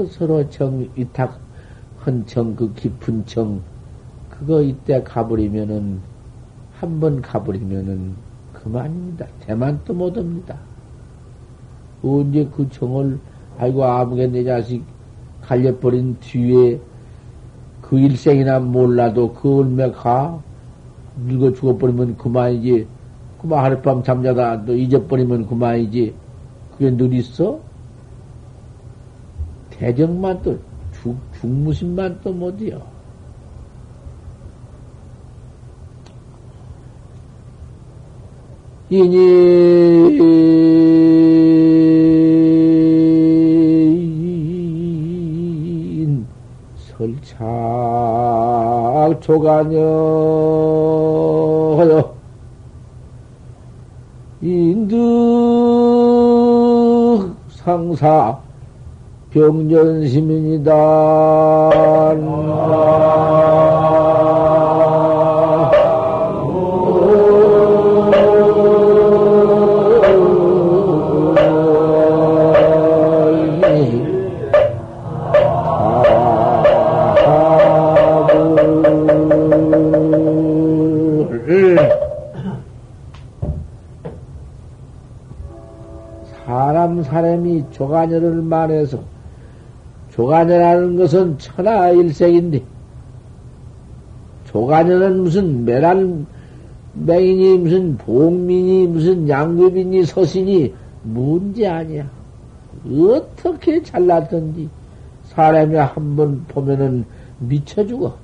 그 0.00 0.06
서로 0.06 0.48
정 0.48 0.88
위탁 0.96 1.38
헌청 2.06 2.56
그 2.56 2.72
깊은 2.74 3.26
정 3.26 3.62
그거 4.30 4.62
이때 4.62 5.02
가버리면은 5.02 6.08
한 6.70 7.00
번 7.00 7.20
가버리면은 7.20 8.24
그만입니다. 8.52 9.28
대만 9.40 9.84
또 9.84 9.92
못합니다. 9.94 10.70
언제 12.02 12.48
그 12.48 12.68
정을 12.68 13.20
아이고 13.56 13.84
아무개 13.84 14.26
내 14.26 14.44
자식 14.44 14.86
갈려버린 15.40 16.18
뒤에 16.20 16.80
그 17.80 17.98
일생이나 17.98 18.60
몰라도 18.60 19.34
그 19.34 19.58
얼마 19.60 19.90
가 19.92 20.44
늙어 21.16 21.52
죽어버리면 21.54 22.16
그만이지. 22.16 22.88
그만 23.38 23.64
하룻밤 23.64 24.02
잠자다 24.04 24.64
또 24.64 24.76
잊어버리면 24.76 25.46
그만이지. 25.46 26.20
그게 26.70 26.90
늘 26.96 27.12
있어? 27.14 27.69
대정만 29.80 30.40
또 30.42 30.58
죽, 30.92 31.16
죽무심만 31.40 32.20
또 32.22 32.30
못이요. 32.34 32.82
이니 38.90 40.18
설착 46.76 47.38
조가녀 49.22 49.78
인득 54.42 55.00
상사 57.48 58.49
병전시민이다. 59.30 60.74
사람이 87.10 87.64
조가녀를 87.70 88.42
만해서 88.42 88.98
조가녀라는 90.10 90.96
것은 90.96 91.38
천하일색인데 91.38 92.62
조가녀는 94.46 95.22
무슨 95.22 95.64
메란 95.64 96.26
맹인이 96.94 97.58
무슨 97.58 97.96
봉민이 97.96 98.88
무슨 98.88 99.28
양귀빈이 99.28 100.04
서신이 100.04 100.74
문제 101.04 101.66
아니야. 101.68 102.10
어떻게 102.84 103.82
잘났던지 103.82 104.68
사람이 105.24 105.76
한 105.76 106.16
번 106.16 106.44
보면은 106.48 107.04
미쳐 107.38 107.86
죽어. 107.86 108.16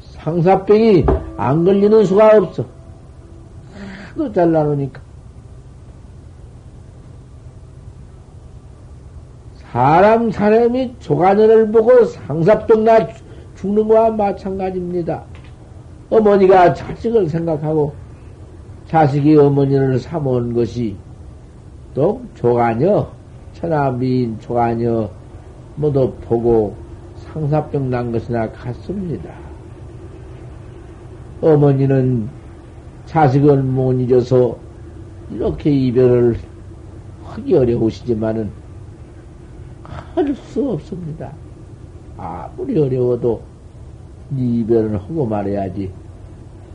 상사병이 0.00 1.06
안 1.36 1.64
걸리는 1.64 2.04
수가 2.04 2.36
없어. 2.38 2.64
하도 4.10 4.32
잘나놓으니까. 4.32 5.00
사람 9.72 10.30
사람이 10.30 10.94
조가년을 10.98 11.70
보고 11.70 12.04
상삽병나 12.04 13.08
죽는 13.56 13.86
거와 13.88 14.10
마찬가지입니다. 14.10 15.24
어머니가 16.08 16.72
자식을 16.72 17.28
생각하고 17.28 17.92
자식이 18.86 19.36
어머니를 19.36 19.98
삼은 19.98 20.54
것이 20.54 20.96
또 21.94 22.22
조가녀, 22.34 23.08
천하미인 23.52 24.40
조가녀 24.40 25.10
모두 25.76 26.14
보고 26.22 26.74
상사병 27.16 27.90
난 27.90 28.10
것이나 28.10 28.50
같습니다. 28.50 29.34
어머니는 31.42 32.26
자식을 33.04 33.62
못 33.62 33.92
잊어서 34.00 34.56
이렇게 35.30 35.70
이별을 35.70 36.38
하기 37.24 37.54
어려우시지만은 37.54 38.50
할 40.18 40.34
수 40.34 40.70
없습니다. 40.72 41.32
아무리 42.16 42.78
어려워도 42.78 43.40
이별을 44.36 44.98
하고 45.00 45.24
말해야지 45.26 45.92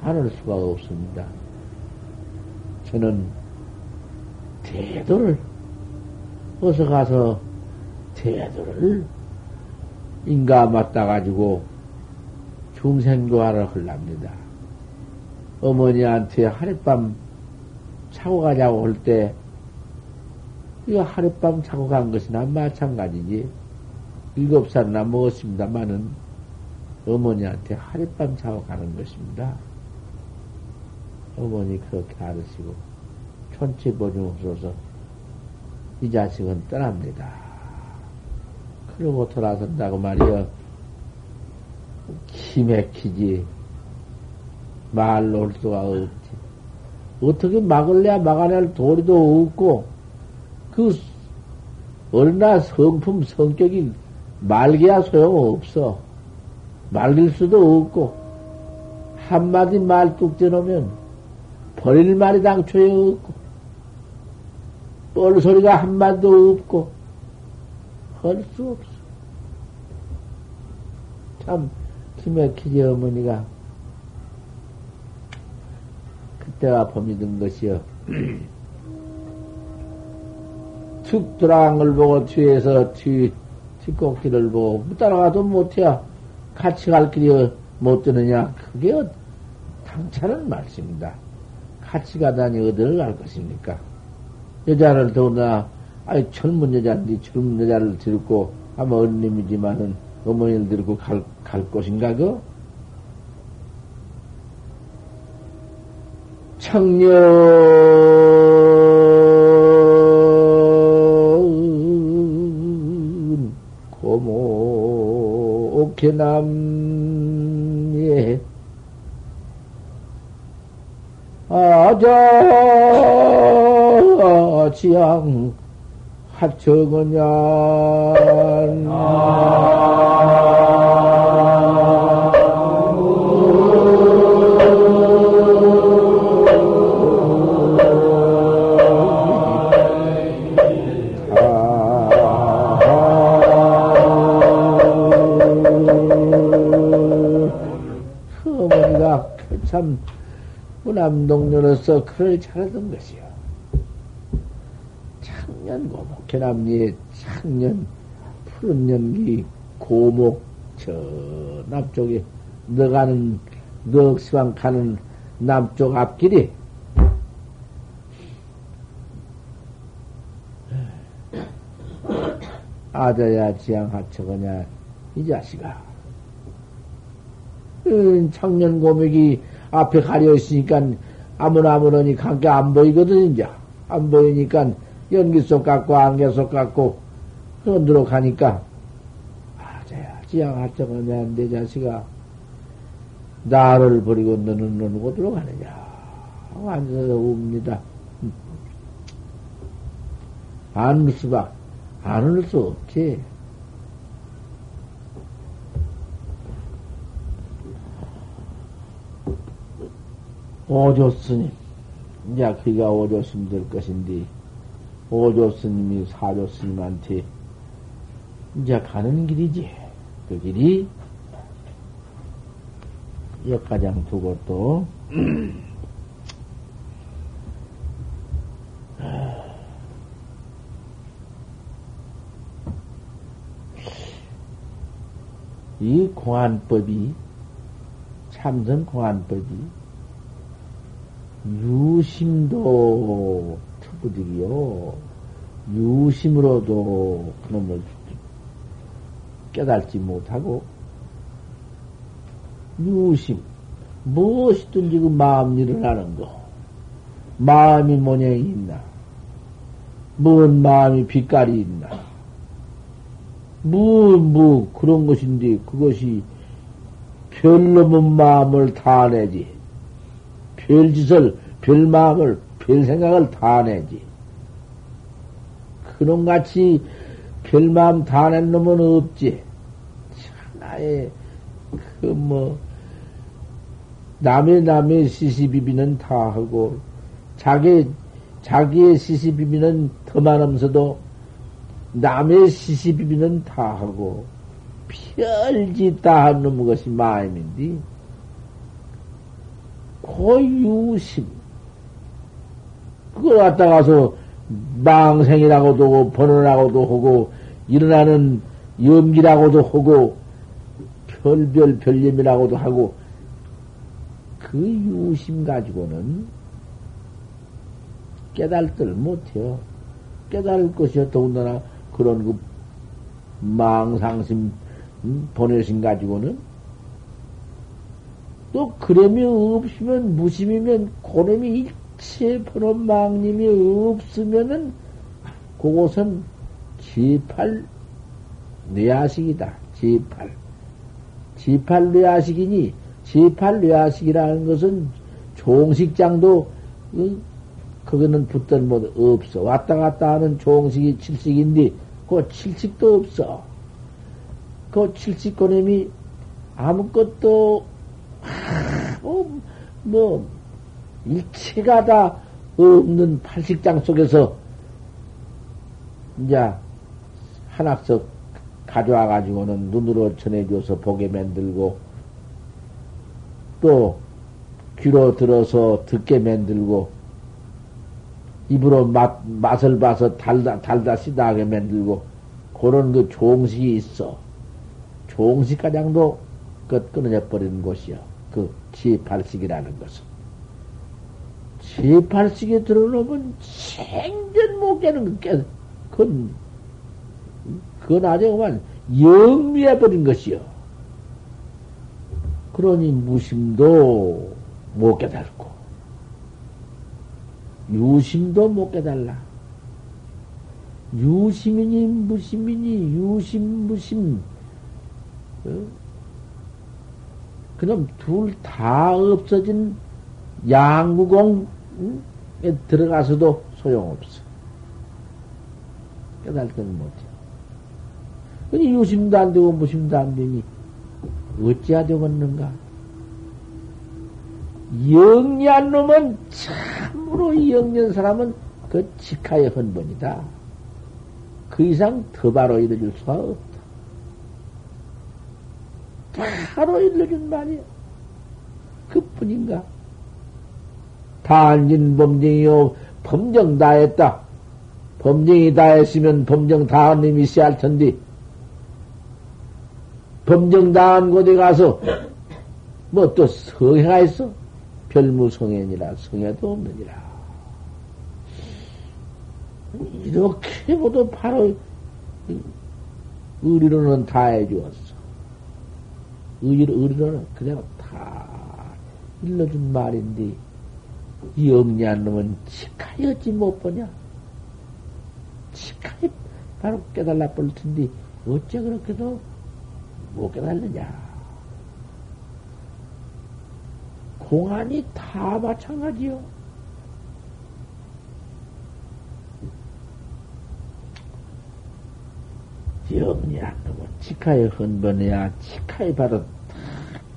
안 0.01 0.15
할 0.15 0.29
수가 0.29 0.55
없습니다. 0.55 1.25
저는 2.85 3.25
대도를 4.63 5.37
어서 6.61 6.85
가서 6.85 7.39
대도를 8.15 9.03
인가 10.25 10.65
맞다 10.65 11.05
가지고 11.05 11.63
중생교화를 12.75 13.67
하랍니다. 13.67 14.31
어머니한테 15.61 16.45
하룻밤 16.45 17.15
차고 18.11 18.41
가자고 18.41 18.85
할 18.85 18.93
때 19.03 19.33
이거 20.85 21.01
하룻밤 21.01 21.63
자고 21.63 21.87
간 21.87 22.11
것이나 22.11 22.45
마찬가지지. 22.45 23.49
일곱 24.35 24.69
살이나 24.69 25.03
먹었습니다만은 25.03 26.09
어머니한테 27.07 27.75
하룻밤 27.75 28.35
자고 28.37 28.63
가는 28.63 28.95
것입니다. 28.95 29.55
어머니 31.37 31.79
그렇게 31.89 32.15
알으시고 32.23 32.75
촌치 33.53 33.93
보증없어서 33.93 34.73
이 36.01 36.11
자식은 36.11 36.67
떠납니다. 36.67 37.33
그러고 38.97 39.27
돌아선다고 39.29 39.97
말이여 39.97 40.47
기맥히지 42.27 43.45
말로 44.91 45.41
올 45.41 45.53
수가 45.53 45.81
없지. 45.81 46.31
어떻게 47.21 47.61
막을래야 47.61 48.19
막아낼 48.19 48.73
도리도 48.73 49.43
없고 49.47 49.92
그 50.75 50.97
얼나 52.11 52.59
성품 52.59 53.23
성격이 53.23 53.91
말기야 54.41 55.01
소용없어. 55.01 55.99
말릴 56.89 57.31
수도 57.31 57.81
없고, 57.81 58.15
한마디 59.27 59.79
말뚝 59.79 60.37
져놓으면 60.37 60.91
버릴 61.75 62.15
말이 62.15 62.41
당초에 62.41 62.91
없고, 62.91 63.33
뻘 65.13 65.41
소리가 65.41 65.77
한마디도 65.77 66.51
없고, 66.51 66.91
할 68.21 68.43
수 68.55 68.71
없어. 68.71 68.91
참, 71.45 71.69
기맥히지 72.17 72.81
어머니가. 72.81 73.43
그때가 76.39 76.87
범이 76.87 77.17
든 77.17 77.39
것이여. 77.39 77.81
툭 81.13 81.37
돌아간 81.37 81.77
걸 81.77 81.93
보고 81.93 82.25
뒤에서 82.25 82.91
뒤, 82.93 83.31
뒷꼭지를 83.85 84.49
보고 84.49 84.83
따라가도 84.97 85.43
못해. 85.43 85.83
같이 86.55 86.89
갈 86.89 87.11
길이 87.11 87.51
못 87.77 88.01
되느냐. 88.01 88.51
그게 88.57 88.99
당차는 89.85 90.49
말씀입니다. 90.49 91.13
같이 91.83 92.17
가다니 92.17 92.67
어디를 92.67 92.97
갈 92.97 93.15
것입니까? 93.15 93.77
여자를 94.67 95.13
더구나, 95.13 95.67
아이, 96.07 96.25
젊은 96.31 96.73
여자인데 96.73 97.21
젊은 97.21 97.61
여자를 97.61 97.95
들고, 97.99 98.51
아마 98.75 98.95
어린님이지만은 98.95 99.93
어머니를 100.25 100.67
들고 100.67 100.97
갈, 100.97 101.23
갈 101.43 101.63
곳인가, 101.65 102.15
그? 102.15 102.41
청년, 106.57 107.52
개남예 116.03 116.19
아자 121.47 122.09
지양 124.73 125.53
합청은양 126.35 127.23
참 149.73 149.97
무남동녀로서 150.83 152.05
그를 152.05 152.39
잘하던 152.39 152.91
것이요. 152.91 153.23
창년 155.19 155.89
고목, 155.89 156.27
개남리의 156.27 156.95
창년 157.11 157.87
푸른 158.45 158.87
연기 158.87 159.43
고목 159.79 160.43
저 160.77 160.93
남쪽에 161.71 162.23
너가는 162.67 163.39
넉시방 163.85 164.53
가는 164.53 164.95
남쪽 165.39 165.97
앞길이 165.97 166.51
아자야 172.91 173.57
지향하처거냐 173.57 174.65
이 175.15 175.25
자식아 175.25 175.81
청년 178.31 178.79
고목이 178.79 179.41
앞에 179.73 180.01
가려 180.01 180.35
있으니까 180.35 180.81
아무나 181.39 181.73
아무나니 181.73 182.15
관계 182.15 182.47
안 182.47 182.73
보이거든, 182.73 183.31
이제. 183.31 183.47
안 183.89 184.09
보이니까 184.09 184.71
연기 185.11 185.41
속 185.41 185.63
같고 185.63 185.95
안개 185.95 186.29
속 186.29 186.49
같고 186.49 186.97
흔들어 187.63 188.03
가니까 188.03 188.61
아자야, 189.59 190.21
지양하자마냐, 190.27 191.35
내 191.35 191.49
자식아. 191.49 192.03
나를 193.45 194.03
버리고 194.03 194.37
너는 194.37 194.77
너는 194.77 195.01
어디로 195.05 195.31
가느냐. 195.33 195.83
완전 196.61 197.09
웁니다. 197.09 197.79
안울 200.73 201.11
수밖, 201.11 201.51
안울 202.03 202.43
수 202.43 202.59
없지. 202.59 203.19
오조스님. 210.67 211.51
이제 212.31 212.55
그가 212.63 212.89
오조스님 212.89 213.49
될 213.49 213.69
것인데, 213.69 214.25
오조스님이 215.09 216.05
사조스님한테 216.05 217.23
이제 218.61 218.79
가는 218.81 219.27
길이지. 219.27 219.69
그 220.29 220.39
길이 220.39 220.87
역가장 223.47 224.05
두고 224.05 224.37
또, 224.45 224.87
이 235.81 236.09
공안법이, 236.15 237.13
참선 238.29 238.85
공안법이 238.85 239.43
유심도 241.45 242.53
특구득이요. 243.81 244.93
유심으로도 245.73 247.33
그놈을 247.47 247.81
깨달지 249.51 249.99
못하고, 249.99 250.63
유심, 252.79 253.39
무엇이든지 254.03 254.99
그 254.99 255.07
마음 255.07 255.57
일어나는 255.59 256.15
거, 256.17 256.41
마음이 257.37 257.97
모양이 257.97 258.39
있나, 258.39 258.81
뭔 260.17 260.61
마음이 260.61 261.07
빛깔이 261.07 261.61
있나, 261.61 261.89
뭐, 263.61 264.17
뭐, 264.17 264.71
그런 264.73 265.07
것인데, 265.07 265.59
그것이 265.65 266.23
별놈은 267.31 268.11
마음을 268.13 268.73
다 268.73 269.07
내지. 269.07 269.47
별짓을, 270.67 271.35
별마음을, 271.61 272.39
별생각을 272.59 273.31
다 273.31 273.63
내지. 273.63 274.01
그놈같이 275.97 276.81
별마음 277.43 278.03
다 278.05 278.29
낸 278.29 278.51
놈은 278.51 278.79
없지. 278.79 279.41
하나의, 280.59 281.11
그 282.01 282.05
뭐, 282.07 282.57
남의 284.19 284.63
남의 284.63 285.09
시시비비는 285.09 285.97
다 285.97 286.15
하고, 286.15 286.77
자기, 287.37 287.87
자기의 288.41 288.97
시시비비는 288.97 289.89
더 290.05 290.21
많으면서도 290.21 290.97
남의 291.93 292.49
시시비비는 292.49 293.43
다 293.43 293.75
하고, 293.75 294.25
별짓 295.15 296.01
다 296.01 296.25
하는 296.25 296.65
것이 296.65 296.89
마음인데, 296.89 297.77
고유심. 300.03 301.25
그걸 303.15 303.37
갖다 303.37 303.67
가서 303.67 304.13
망생이라고도 304.83 305.83
하고, 305.83 306.11
번호라고도 306.11 306.83
하고, 306.83 307.31
일어나는 307.67 308.41
염기라고도 308.83 309.63
하고, 309.63 310.17
별별 311.07 311.79
별념이라고도 311.79 312.57
하고, 312.57 312.93
그 314.39 314.59
유심 314.59 315.45
가지고는 315.45 316.25
깨달들 318.33 318.87
못해요. 318.93 319.59
깨달을 320.29 320.73
것이요. 320.73 321.09
더군다나 321.11 321.61
그런 321.93 322.23
그 322.23 322.37
망상심 323.41 324.51
음, 325.05 325.29
보내신 325.33 325.81
가지고는 325.81 326.37
또 328.53 328.71
그럼이 328.79 329.23
없으면 329.23 330.15
무심이면 330.15 330.91
고놈이 331.01 331.67
일체 331.97 332.41
번호 332.43 332.73
망님이 332.73 333.47
없으면은 333.47 334.71
그곳은 335.59 336.23
지팔 336.79 337.65
뇌아식이다. 338.73 339.53
지팔. 339.75 340.31
지팔 341.37 341.91
뇌아식이니 341.91 342.73
지팔 343.03 343.61
뇌아식이라는 343.61 344.45
것은 344.45 344.87
종식장도 345.35 346.47
응? 346.95 347.21
거기는 347.85 348.27
붙던 348.27 348.69
뭐 348.69 348.91
없어. 348.95 349.41
왔다 349.41 349.75
갔다 349.75 350.13
하는 350.13 350.37
종식이 350.37 350.99
칠식인데 350.99 351.71
그그 352.07 352.29
칠칙도 352.29 352.95
없어. 352.95 353.43
그 354.71 354.93
칠칙고님이 354.95 355.89
아무것도, 356.55 357.65
뭐, 359.01 359.41
뭐, 359.83 360.27
일체가 361.05 361.85
다 361.85 362.17
없는 362.57 363.21
팔식장 363.21 363.79
속에서, 363.81 364.35
이제, 366.19 366.53
한학석 367.49 368.05
가져와가지고는 368.67 369.71
눈으로 369.71 370.15
전해줘서 370.15 370.79
보게 370.79 371.07
만들고, 371.07 371.77
또, 373.61 373.97
귀로 374.79 375.15
들어서 375.15 375.83
듣게 375.85 376.19
만들고, 376.19 376.89
입으로 378.49 378.85
맛, 378.85 379.21
맛을 379.25 379.79
봐서 379.79 380.15
달다, 380.17 380.61
달다 380.61 380.95
시다하게 380.95 381.45
만들고, 381.45 382.03
그런 382.59 382.91
그 382.91 383.09
종식이 383.09 383.75
있어. 383.75 384.17
종식 385.07 385.61
가장도 385.61 386.17
그 386.67 386.89
끊어져 386.91 387.27
버리는 387.27 387.61
곳이요. 387.61 388.12
그 388.33 388.51
지팔식이라는 388.71 389.79
것은. 389.79 390.03
지팔식에 391.61 392.63
들어놓으면 392.63 393.35
생전 393.39 394.59
못 394.59 394.79
깨는 394.79 395.19
게, 395.19 395.43
그건, 395.91 396.31
그건 397.79 398.05
아주 398.05 398.31
그만 398.31 398.61
영미해버린 398.99 400.03
것이요. 400.03 400.41
그러니 402.53 402.91
무심도 402.91 404.35
못 404.75 404.97
깨달고, 404.97 405.47
유심도 407.71 408.49
못 408.49 408.71
깨달라. 408.71 409.17
유심이니 410.95 411.87
무심이니 411.87 412.95
유심 412.95 413.67
무심 413.67 414.21
어? 415.45 415.82
그럼 417.63 417.87
둘 417.97 418.35
다 418.43 418.93
없어진 418.93 419.73
양구공에 420.49 421.45
들어가서도 422.67 423.41
소용없어. 423.55 424.21
깨달지는 426.25 426.77
못해. 426.77 426.91
그니 428.51 428.73
유심도 428.73 429.17
안 429.17 429.31
되고 429.31 429.53
무심도 429.53 429.97
안 429.97 430.13
되니 430.13 430.43
어찌해야 431.41 431.85
되겠는가? 431.85 432.51
영리한 434.91 435.71
놈은 435.71 436.17
참으로 436.31 437.49
영리한 437.49 437.93
사람은 437.93 438.33
그 438.69 438.85
직하의 438.97 439.47
헌번이다. 439.47 440.21
그 441.49 441.63
이상 441.63 442.03
더 442.11 442.29
바로 442.29 442.59
이뤄줄 442.59 442.91
수가 442.97 443.13
없다. 443.13 443.52
바로 446.13 446.79
일러준 446.79 447.29
말이야. 447.29 447.61
그 448.89 449.01
뿐인가? 449.15 449.63
단진 451.23 451.97
범정이요. 451.97 452.75
범정 453.03 453.57
다 453.57 453.71
했다. 453.71 454.19
범정이 454.99 455.53
다 455.53 455.63
했으면 455.63 456.25
범정 456.25 456.67
다한 456.67 457.01
놈이 457.01 457.25
씨할 457.25 457.57
텐데, 457.57 457.93
범정 460.25 460.71
다한 460.71 461.11
곳에 461.11 461.35
가서, 461.35 461.81
뭐 462.91 463.13
또 463.13 463.27
성해가 463.27 463.99
있어? 464.01 464.29
별무성애니라 464.89 465.95
성애도 465.95 466.51
없느니라. 466.53 467.03
이렇게 470.03 470.75
모두 470.75 471.09
바로 471.09 471.55
의리로는 473.41 474.05
다 474.05 474.25
해주었어. 474.25 474.82
의리로는 476.43 477.25
그냥 477.33 477.63
다 477.77 478.27
일러준 479.23 479.71
말인데, 479.71 480.35
이 481.37 481.49
영리한 481.49 482.03
놈은 482.03 482.35
어찌 483.07 483.31
못 483.31 483.57
보냐? 483.61 483.89
치카이 485.53 486.11
바로 486.61 486.83
깨달라 486.93 487.27
볼 487.29 487.49
텐데, 487.55 487.87
어째 488.27 488.59
그렇게도 488.61 489.19
못 490.15 490.31
깨달느냐? 490.33 491.01
공안이 494.19 494.85
다 494.93 495.37
마찬가지요. 495.39 496.21
놈은 502.89 503.52
치카에 504.03 504.45
헌번해야 504.47 505.31
치카에 505.39 505.95
바로 505.95 506.19
다 506.19 506.55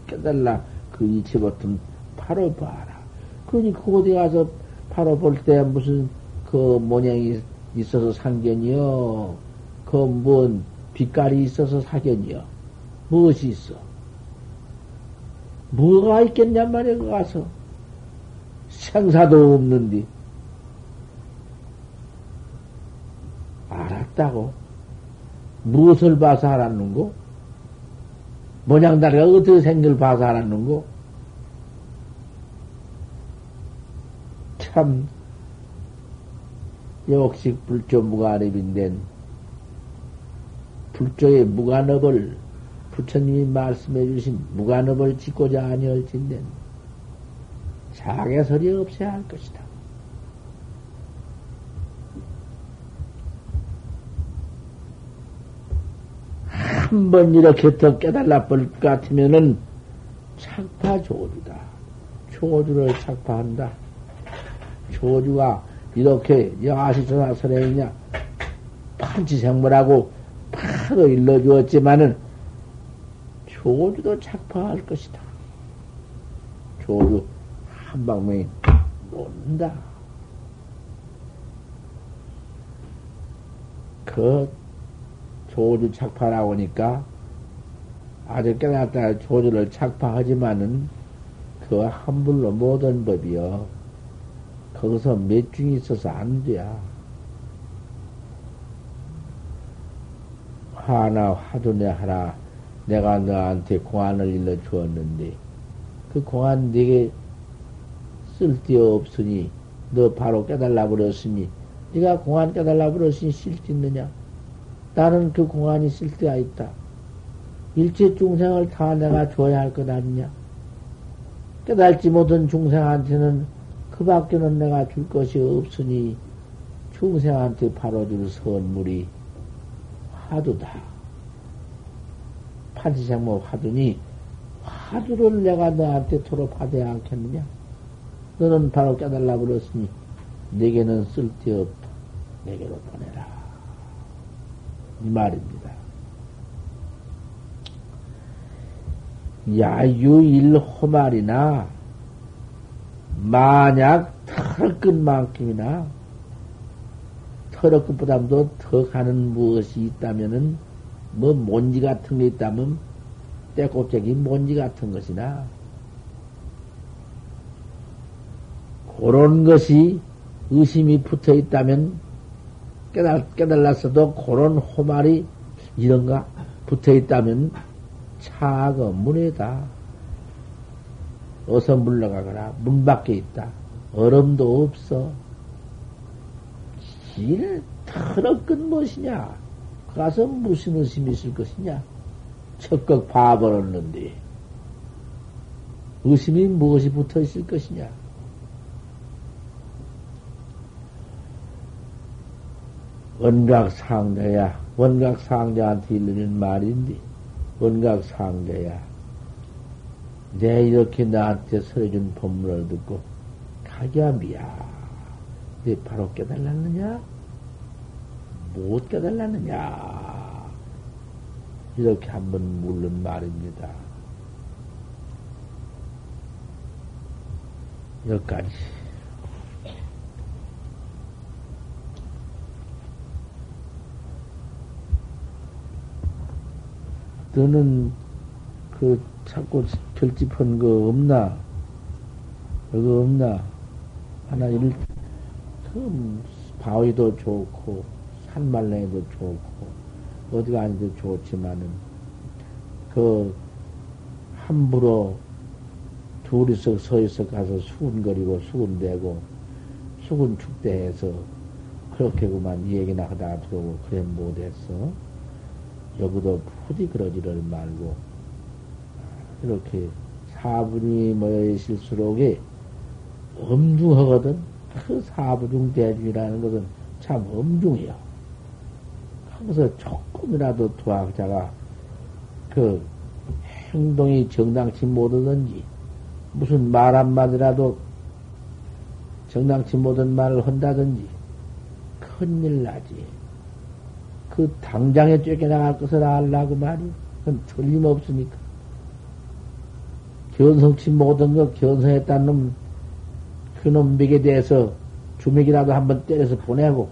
깨달라 0.06 0.62
그 0.92 1.04
이치 1.04 1.38
버튼 1.38 1.78
바로 2.16 2.52
봐라. 2.54 2.86
그러니 3.46 3.72
그곳에 3.72 4.14
가서 4.14 4.48
바로 4.90 5.18
볼 5.18 5.34
때 5.44 5.62
무슨 5.62 6.08
그 6.50 6.78
모양이 6.80 7.40
있어서 7.74 8.12
상견이요. 8.12 9.36
그 9.84 9.96
뭔 10.22 10.62
빛깔이 10.94 11.42
있어서 11.44 11.80
사견이요. 11.80 12.42
무엇이 13.08 13.48
있어? 13.48 13.74
뭐가 15.70 16.22
있겠냔 16.22 16.70
말이야, 16.72 16.96
그 16.96 17.06
가서. 17.10 17.46
생사도 18.68 19.54
없는데. 19.54 20.04
알았다고. 23.68 24.52
무엇을 25.66 26.18
봐서 26.18 26.48
알았는고? 26.48 27.12
모양다리가 28.66 29.24
어떻게 29.24 29.60
생길 29.60 29.96
봐서 29.96 30.24
알았는고? 30.24 30.84
참, 34.58 35.08
역식 37.08 37.66
불조 37.66 38.02
무간업인된 38.02 39.00
불조의 40.92 41.44
무간업을 41.44 42.36
부처님이 42.92 43.44
말씀해 43.46 44.06
주신 44.06 44.38
무간업을 44.54 45.18
짓고자 45.18 45.64
아니할진된 45.66 46.42
자개설이 47.92 48.72
없어야 48.72 49.14
할 49.14 49.28
것이다. 49.28 49.65
한 56.88 57.10
번 57.10 57.34
이렇게 57.34 57.76
더 57.76 57.98
깨달아 57.98 58.46
볼것 58.46 58.78
같으면은 58.78 59.58
착파 60.38 61.02
조주다. 61.02 61.56
조주를 62.30 62.96
착파한다. 63.00 63.70
조주가 64.92 65.64
이렇게 65.96 66.52
여하시천하 66.62 67.34
설에 67.34 67.90
판치생물하고 68.98 70.12
바로 70.52 71.08
일러주었지만은 71.08 72.16
조주도 73.46 74.20
착파할 74.20 74.86
것이다. 74.86 75.20
조주 76.84 77.26
한 77.68 78.06
방면이 78.06 78.46
논다. 79.10 79.72
그 84.04 84.48
조주 85.56 85.90
착파라고 85.92 86.52
하니까 86.52 87.04
아주 88.24 88.58
깨닫다 88.58 89.18
조주를 89.20 89.70
착파하지만은 89.70 90.88
그 91.58 91.76
함불로 91.80 92.52
모든 92.52 93.04
법이여. 93.04 93.68
거기서 94.74 95.16
몇 95.16 95.52
중이 95.52 95.74
있어서 95.76 96.10
안 96.10 96.42
돼야. 96.44 96.94
화나 100.70 101.32
화두내 101.34 101.86
하라. 101.86 102.40
내가 102.84 103.18
너한테 103.18 103.78
공안을 103.78 104.28
일러 104.32 104.60
주었는데, 104.62 105.42
그 106.08 106.24
공안 106.24 106.70
네게 106.72 107.12
쓸데없으니, 108.24 109.50
너 109.88 110.14
바로 110.14 110.44
깨달라 110.46 110.86
버렸으니, 110.88 111.50
네가 111.90 112.20
공안 112.22 112.52
깨달라 112.52 112.92
버렸으니 112.92 113.32
쓸데 113.32 113.72
있느냐? 113.72 114.12
나는 114.96 115.30
그 115.34 115.46
공안이 115.46 115.90
쓸데가 115.90 116.36
있다. 116.36 116.70
일체 117.76 118.14
중생을 118.14 118.70
다 118.70 118.94
내가 118.94 119.28
줘야 119.28 119.60
할 119.60 119.72
것 119.72 119.88
아니냐? 119.88 120.30
깨달지 121.66 122.08
못한 122.08 122.48
중생한테는 122.48 123.46
그 123.90 124.04
밖에는 124.04 124.58
내가 124.58 124.88
줄 124.88 125.06
것이 125.10 125.38
없으니 125.38 126.16
중생한테 126.98 127.74
바로 127.74 128.08
줄 128.08 128.26
선물이 128.30 129.06
화두다. 130.28 130.80
판치생모 132.74 133.40
화두니 133.40 133.98
화두를 134.62 135.42
내가 135.42 135.70
너한테 135.70 136.22
토로 136.22 136.48
받아야 136.48 136.92
않겠느냐? 136.92 137.44
너는 138.38 138.70
바로 138.70 138.96
깨달라 138.96 139.36
그랬으니 139.36 139.88
내게는 140.52 141.04
쓸데없다. 141.04 141.88
내게로 142.46 142.76
보내라. 142.76 143.25
이 145.04 145.08
말입니다. 145.08 145.70
야유일 149.58 150.56
호말이나 150.56 151.66
만약 153.22 154.12
털끝만큼이나 154.26 155.86
털끝보다도 157.52 158.50
더 158.58 158.90
가는 158.90 159.32
무엇이 159.32 159.84
있다면은 159.84 160.58
뭐 161.12 161.32
먼지 161.32 161.80
같은 161.80 162.18
게 162.18 162.26
있다면 162.26 162.78
때꼽쟁이 163.54 164.14
먼지 164.14 164.54
같은 164.54 164.92
것이나 164.92 165.44
그런 168.98 169.44
것이 169.44 170.00
의심이 170.50 171.02
붙어 171.02 171.34
있다면 171.34 171.98
깨달, 172.96 173.28
깨달았어도 173.36 174.14
그런 174.14 174.56
호말이 174.56 175.26
이런가 175.76 176.26
붙어 176.64 176.94
있다면 176.94 177.52
차가 178.20 178.88
문에다. 178.88 179.64
어서 181.46 181.76
물러가거라 181.76 182.54
문 182.64 182.86
밖에 182.86 183.12
있다. 183.12 183.50
얼음도 183.94 184.64
없어. 184.64 185.12
길 187.14 187.62
털어끈 187.84 188.70
무엇이냐? 188.70 189.36
가서 189.94 190.26
무슨 190.26 190.76
의심이 190.76 191.10
있을 191.10 191.34
것이냐? 191.34 191.82
적극 192.58 193.08
봐버렸는데 193.08 194.14
의심이 196.04 196.46
무엇이 196.46 196.90
붙어 196.90 197.20
있을 197.20 197.46
것이냐 197.46 197.90
원각상자야 203.26 204.56
원각상자한테 204.76 205.96
일르는 205.96 206.38
말인데 206.38 206.94
원각상자야 207.58 208.80
내 210.38 210.68
이렇게 210.68 211.04
나한테 211.04 211.60
설해준 211.60 212.14
법문을 212.14 212.68
듣고 212.68 213.00
가기야미야 213.64 214.76
내 215.64 215.76
바로 215.82 216.12
깨달았느냐? 216.12 217.00
못 218.54 218.88
깨달았느냐? 218.88 220.46
이렇게 221.76 222.08
한번 222.08 222.60
물는 222.60 223.02
말입니다. 223.02 223.68
여기까지. 228.08 228.75
너는 237.36 237.92
그 238.70 238.98
자꾸 239.26 239.62
결집한 239.94 240.58
거 240.58 240.88
없나? 240.88 241.36
그거 242.72 243.02
없나? 243.02 243.44
하나 244.30 244.46
일, 244.46 244.74
그 245.70 246.22
바위도 246.58 247.14
좋고 247.16 247.84
산말랭이도 248.28 249.04
좋고 249.10 249.36
어디가 250.32 250.62
아니도 250.62 250.96
좋지만은 250.96 251.68
그 252.94 253.34
함부로 254.38 255.18
둘이서 256.24 256.78
서있어 256.78 257.26
가서 257.26 257.58
수군거리고 257.58 258.40
수군대고 258.40 259.20
수군축대해서 260.04 261.12
그렇게 261.96 262.28
그만 262.28 262.66
얘기나 262.66 263.04
하다 263.04 263.40
들어오고 263.42 263.78
그래 263.90 264.00
못했어. 264.00 264.90
여기도 266.00 266.40
부디 266.66 266.88
그러지를 266.88 267.42
말고 267.50 267.94
이렇게 269.42 269.88
사분이 270.28 271.14
모여 271.14 271.50
있을수록에 271.50 272.38
엄중하거든. 273.40 274.38
그 274.86 275.00
사부중 275.00 275.72
대중이라는 275.72 276.42
것은 276.42 276.64
참 277.00 277.26
엄중해요. 277.34 277.94
거기서 279.38 279.76
조금이라도 279.76 280.76
도학자가 280.76 281.50
그 282.50 282.82
행동이 283.70 284.28
정당치 284.28 284.86
못하든지 284.86 285.62
무슨 286.32 286.70
말 286.70 286.94
한마디라도 286.94 287.76
정당치 289.28 289.76
못한 289.76 290.14
말을 290.14 290.46
한다든지 290.46 291.06
큰일 292.00 292.62
나지. 292.62 293.15
그 294.36 294.52
당장에 294.60 295.22
쫓겨나갈 295.22 295.78
것을 295.78 296.04
알라고 296.04 296.54
말이 296.54 296.82
그건 297.24 297.40
틀림없으니까. 297.46 298.36
견성치 300.36 300.90
못한 300.90 301.34
거 301.34 301.50
견성했다는 301.52 302.26
놈 302.26 302.54
그놈 303.62 303.96
맥에 303.96 304.20
대해서 304.20 304.72
주맥이라도 305.18 305.72
한번 305.72 306.04
때려서 306.04 306.36
보내고, 306.36 306.88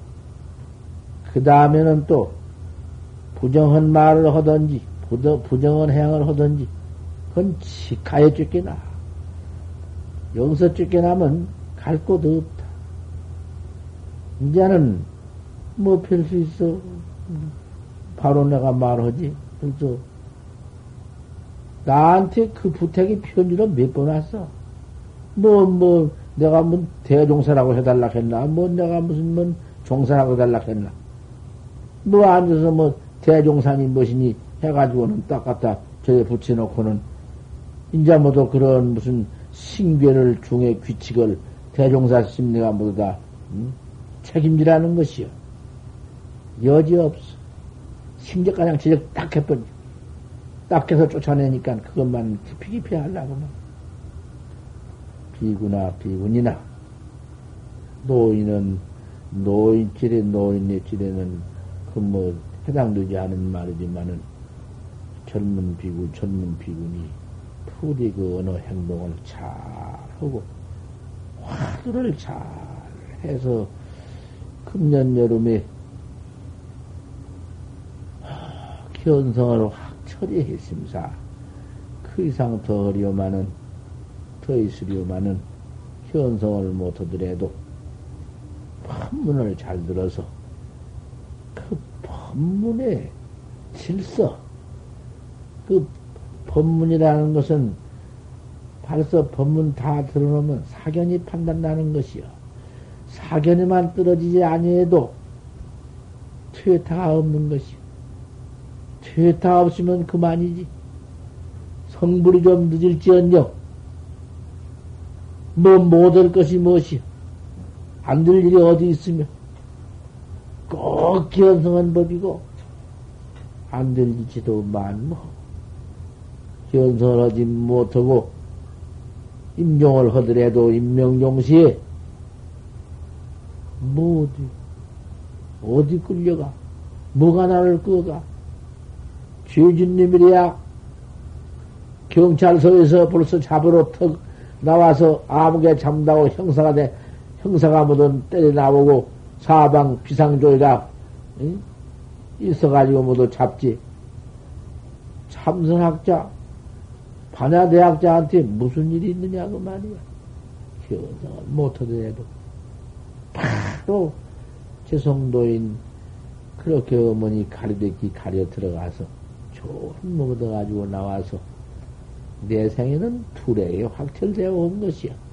그 1.32 1.42
다음에는 1.42 2.07
또 2.07 2.32
부정한 3.36 3.92
말을 3.92 4.34
하든지, 4.34 4.80
부정한 5.45 5.90
행을 5.90 6.26
하든지, 6.26 6.66
그건 7.28 7.55
치카에 7.61 8.32
쫓겨나. 8.32 8.76
여기서 10.34 10.72
쫓겨나면 10.72 11.47
갈곳 11.76 12.24
없다. 12.24 12.64
이제는 14.40 15.01
뭐별수 15.76 16.36
있어. 16.36 16.78
바로 18.16 18.45
내가 18.45 18.72
말하지. 18.72 19.35
그래서 19.61 19.97
나한테 21.85 22.49
그 22.49 22.70
부탁이 22.70 23.20
편지로 23.20 23.66
몇 23.68 23.93
번 23.93 24.09
왔어. 24.09 24.47
뭐, 25.35 25.66
뭐, 25.66 26.11
내가 26.37 26.62
뭐 26.62 26.87
대종사라고 27.05 27.75
해달라 27.77 28.09
했나? 28.09 28.47
뭐 28.47 28.68
내가 28.68 29.01
무슨 29.01 29.35
뭐 29.35 29.55
종사라고 29.85 30.35
해달라 30.35 30.59
했나? 30.61 30.91
뭐 32.05 32.27
앉아서 32.27 32.70
뭐 32.70 32.99
대종사니 33.20 33.87
무엇이니 33.87 34.35
해가지고는 34.62 35.25
딱 35.29 35.45
갖다 35.45 35.79
저에 36.03 36.25
붙여놓고는 36.25 37.01
인자 37.93 38.18
모두 38.18 38.49
그런 38.49 38.95
무슨 38.95 39.27
신괴를 39.53 40.41
중에 40.43 40.75
규칙을 40.77 41.39
대종사 41.72 42.22
심리가 42.25 42.72
모두 42.72 42.97
다 42.97 43.16
음? 43.53 43.72
책임지라는 44.22 44.97
것이요. 44.97 45.27
여지 46.62 46.96
없어. 46.96 47.36
심적가장 48.18 48.78
지적 48.78 49.12
딱 49.12 49.34
해버려. 49.34 49.61
딱 50.68 50.90
해서 50.90 51.07
쫓아내니까 51.09 51.76
그것만 51.82 52.42
깊이 52.44 52.70
깊이 52.72 52.94
하려고만. 52.94 53.48
비구나 55.38 55.92
비군이나 55.98 56.59
노인은 58.07 58.78
노인질에 59.30 60.22
노인의 60.22 60.84
질에는 60.84 61.42
그 61.92 62.00
뭐 62.00 62.34
해당되지 62.68 63.16
않은 63.18 63.52
말이지만은 63.52 64.20
젊은 65.26 65.76
비구 65.76 66.11
젊은 66.12 66.59
비군이 66.59 67.11
부디 67.66 68.12
그 68.12 68.38
어느 68.38 68.50
행동을 68.59 69.14
잘 69.24 69.44
하고 70.18 70.42
화두를 71.42 72.16
잘 72.16 72.36
해서 73.22 73.68
금년 74.64 75.16
여름에 75.16 75.64
견성을 79.05 79.68
확 79.68 79.94
처리했습니다. 80.07 81.12
그 82.02 82.24
이상 82.24 82.61
더 82.62 82.86
어려우면은 82.86 83.46
더 84.40 84.57
있으려마는 84.57 85.38
현성을 86.11 86.70
못하더라도 86.70 87.52
법문을 88.84 89.57
잘 89.59 89.82
들어서 89.84 90.24
그 91.55 91.76
법문의 92.02 93.11
질서, 93.74 94.38
그 95.66 95.86
법문이라는 96.46 97.34
것은 97.34 97.74
벌써 98.82 99.28
법문 99.28 99.74
다 99.74 100.05
들어놓으면 100.07 100.62
사견이 100.66 101.20
판단나는 101.24 101.92
것이요. 101.92 102.24
사견에만 103.09 103.94
떨어지지 103.94 104.42
아니해도 104.42 105.12
퇴타가 106.52 107.18
없는 107.18 107.50
것이요. 107.50 107.84
퇴타 109.05 109.61
없으면 109.61 110.07
그만이지. 110.07 110.66
성불이 111.90 112.42
좀 112.42 112.70
늦을지언정 112.70 113.52
뭐, 115.55 115.78
못할 115.78 116.32
것이 116.32 116.59
무엇이야? 116.59 117.00
안 118.02 118.24
될 118.24 118.44
일이 118.44 118.57
어디 118.57 118.88
있으며? 118.88 119.24
꼭 120.68 121.30
견성한 121.30 121.94
법이고, 121.94 122.40
안될 123.70 124.09
일지도 124.09 124.62
만무. 124.62 125.16
견성을 126.72 127.22
하지 127.22 127.44
못하고, 127.44 128.30
임종을 129.57 130.14
하더라도 130.16 130.72
임명종시에, 130.72 131.78
뭐 133.80 134.24
어디, 134.24 134.42
어디 135.62 135.98
끌려가? 136.00 136.52
뭐가 137.12 137.46
나를 137.46 137.80
끄가? 137.82 138.22
죄진님이래야 139.55 140.57
경찰서에서 142.09 143.09
벌써 143.09 143.38
잡으러 143.38 143.90
턱 143.92 144.18
나와서 144.61 145.22
아무개 145.28 145.76
잠다고 145.76 146.28
형사가 146.28 146.74
돼, 146.74 146.92
형사가 147.42 147.84
뭐든 147.84 148.24
때려 148.30 148.50
나오고 148.50 149.09
사방 149.38 150.02
비상조이라 150.02 150.88
응? 151.40 151.62
있어가지고 152.40 153.02
모두 153.02 153.30
잡지. 153.30 153.78
참선학자, 155.28 156.28
반야대학자한테 157.32 158.42
무슨 158.42 158.90
일이 158.90 159.11
있느냐, 159.11 159.46
그 159.46 159.57
말이야. 159.57 159.96
현상을 160.88 161.42
못하더라도. 161.48 162.24
바로 163.32 164.12
제성도인 164.86 165.76
그렇게 166.59 166.96
어머니 166.96 167.48
가리대기 167.48 168.12
가려 168.12 168.48
들어가서 168.50 169.05
좋은 169.65 170.17
먹어가지고 170.17 170.87
나와서 170.87 171.47
내 172.39 172.69
생에는 172.71 173.33
투레에 173.35 173.85
확철되어 173.85 174.53
온 174.55 174.81
것이야. 174.81 175.24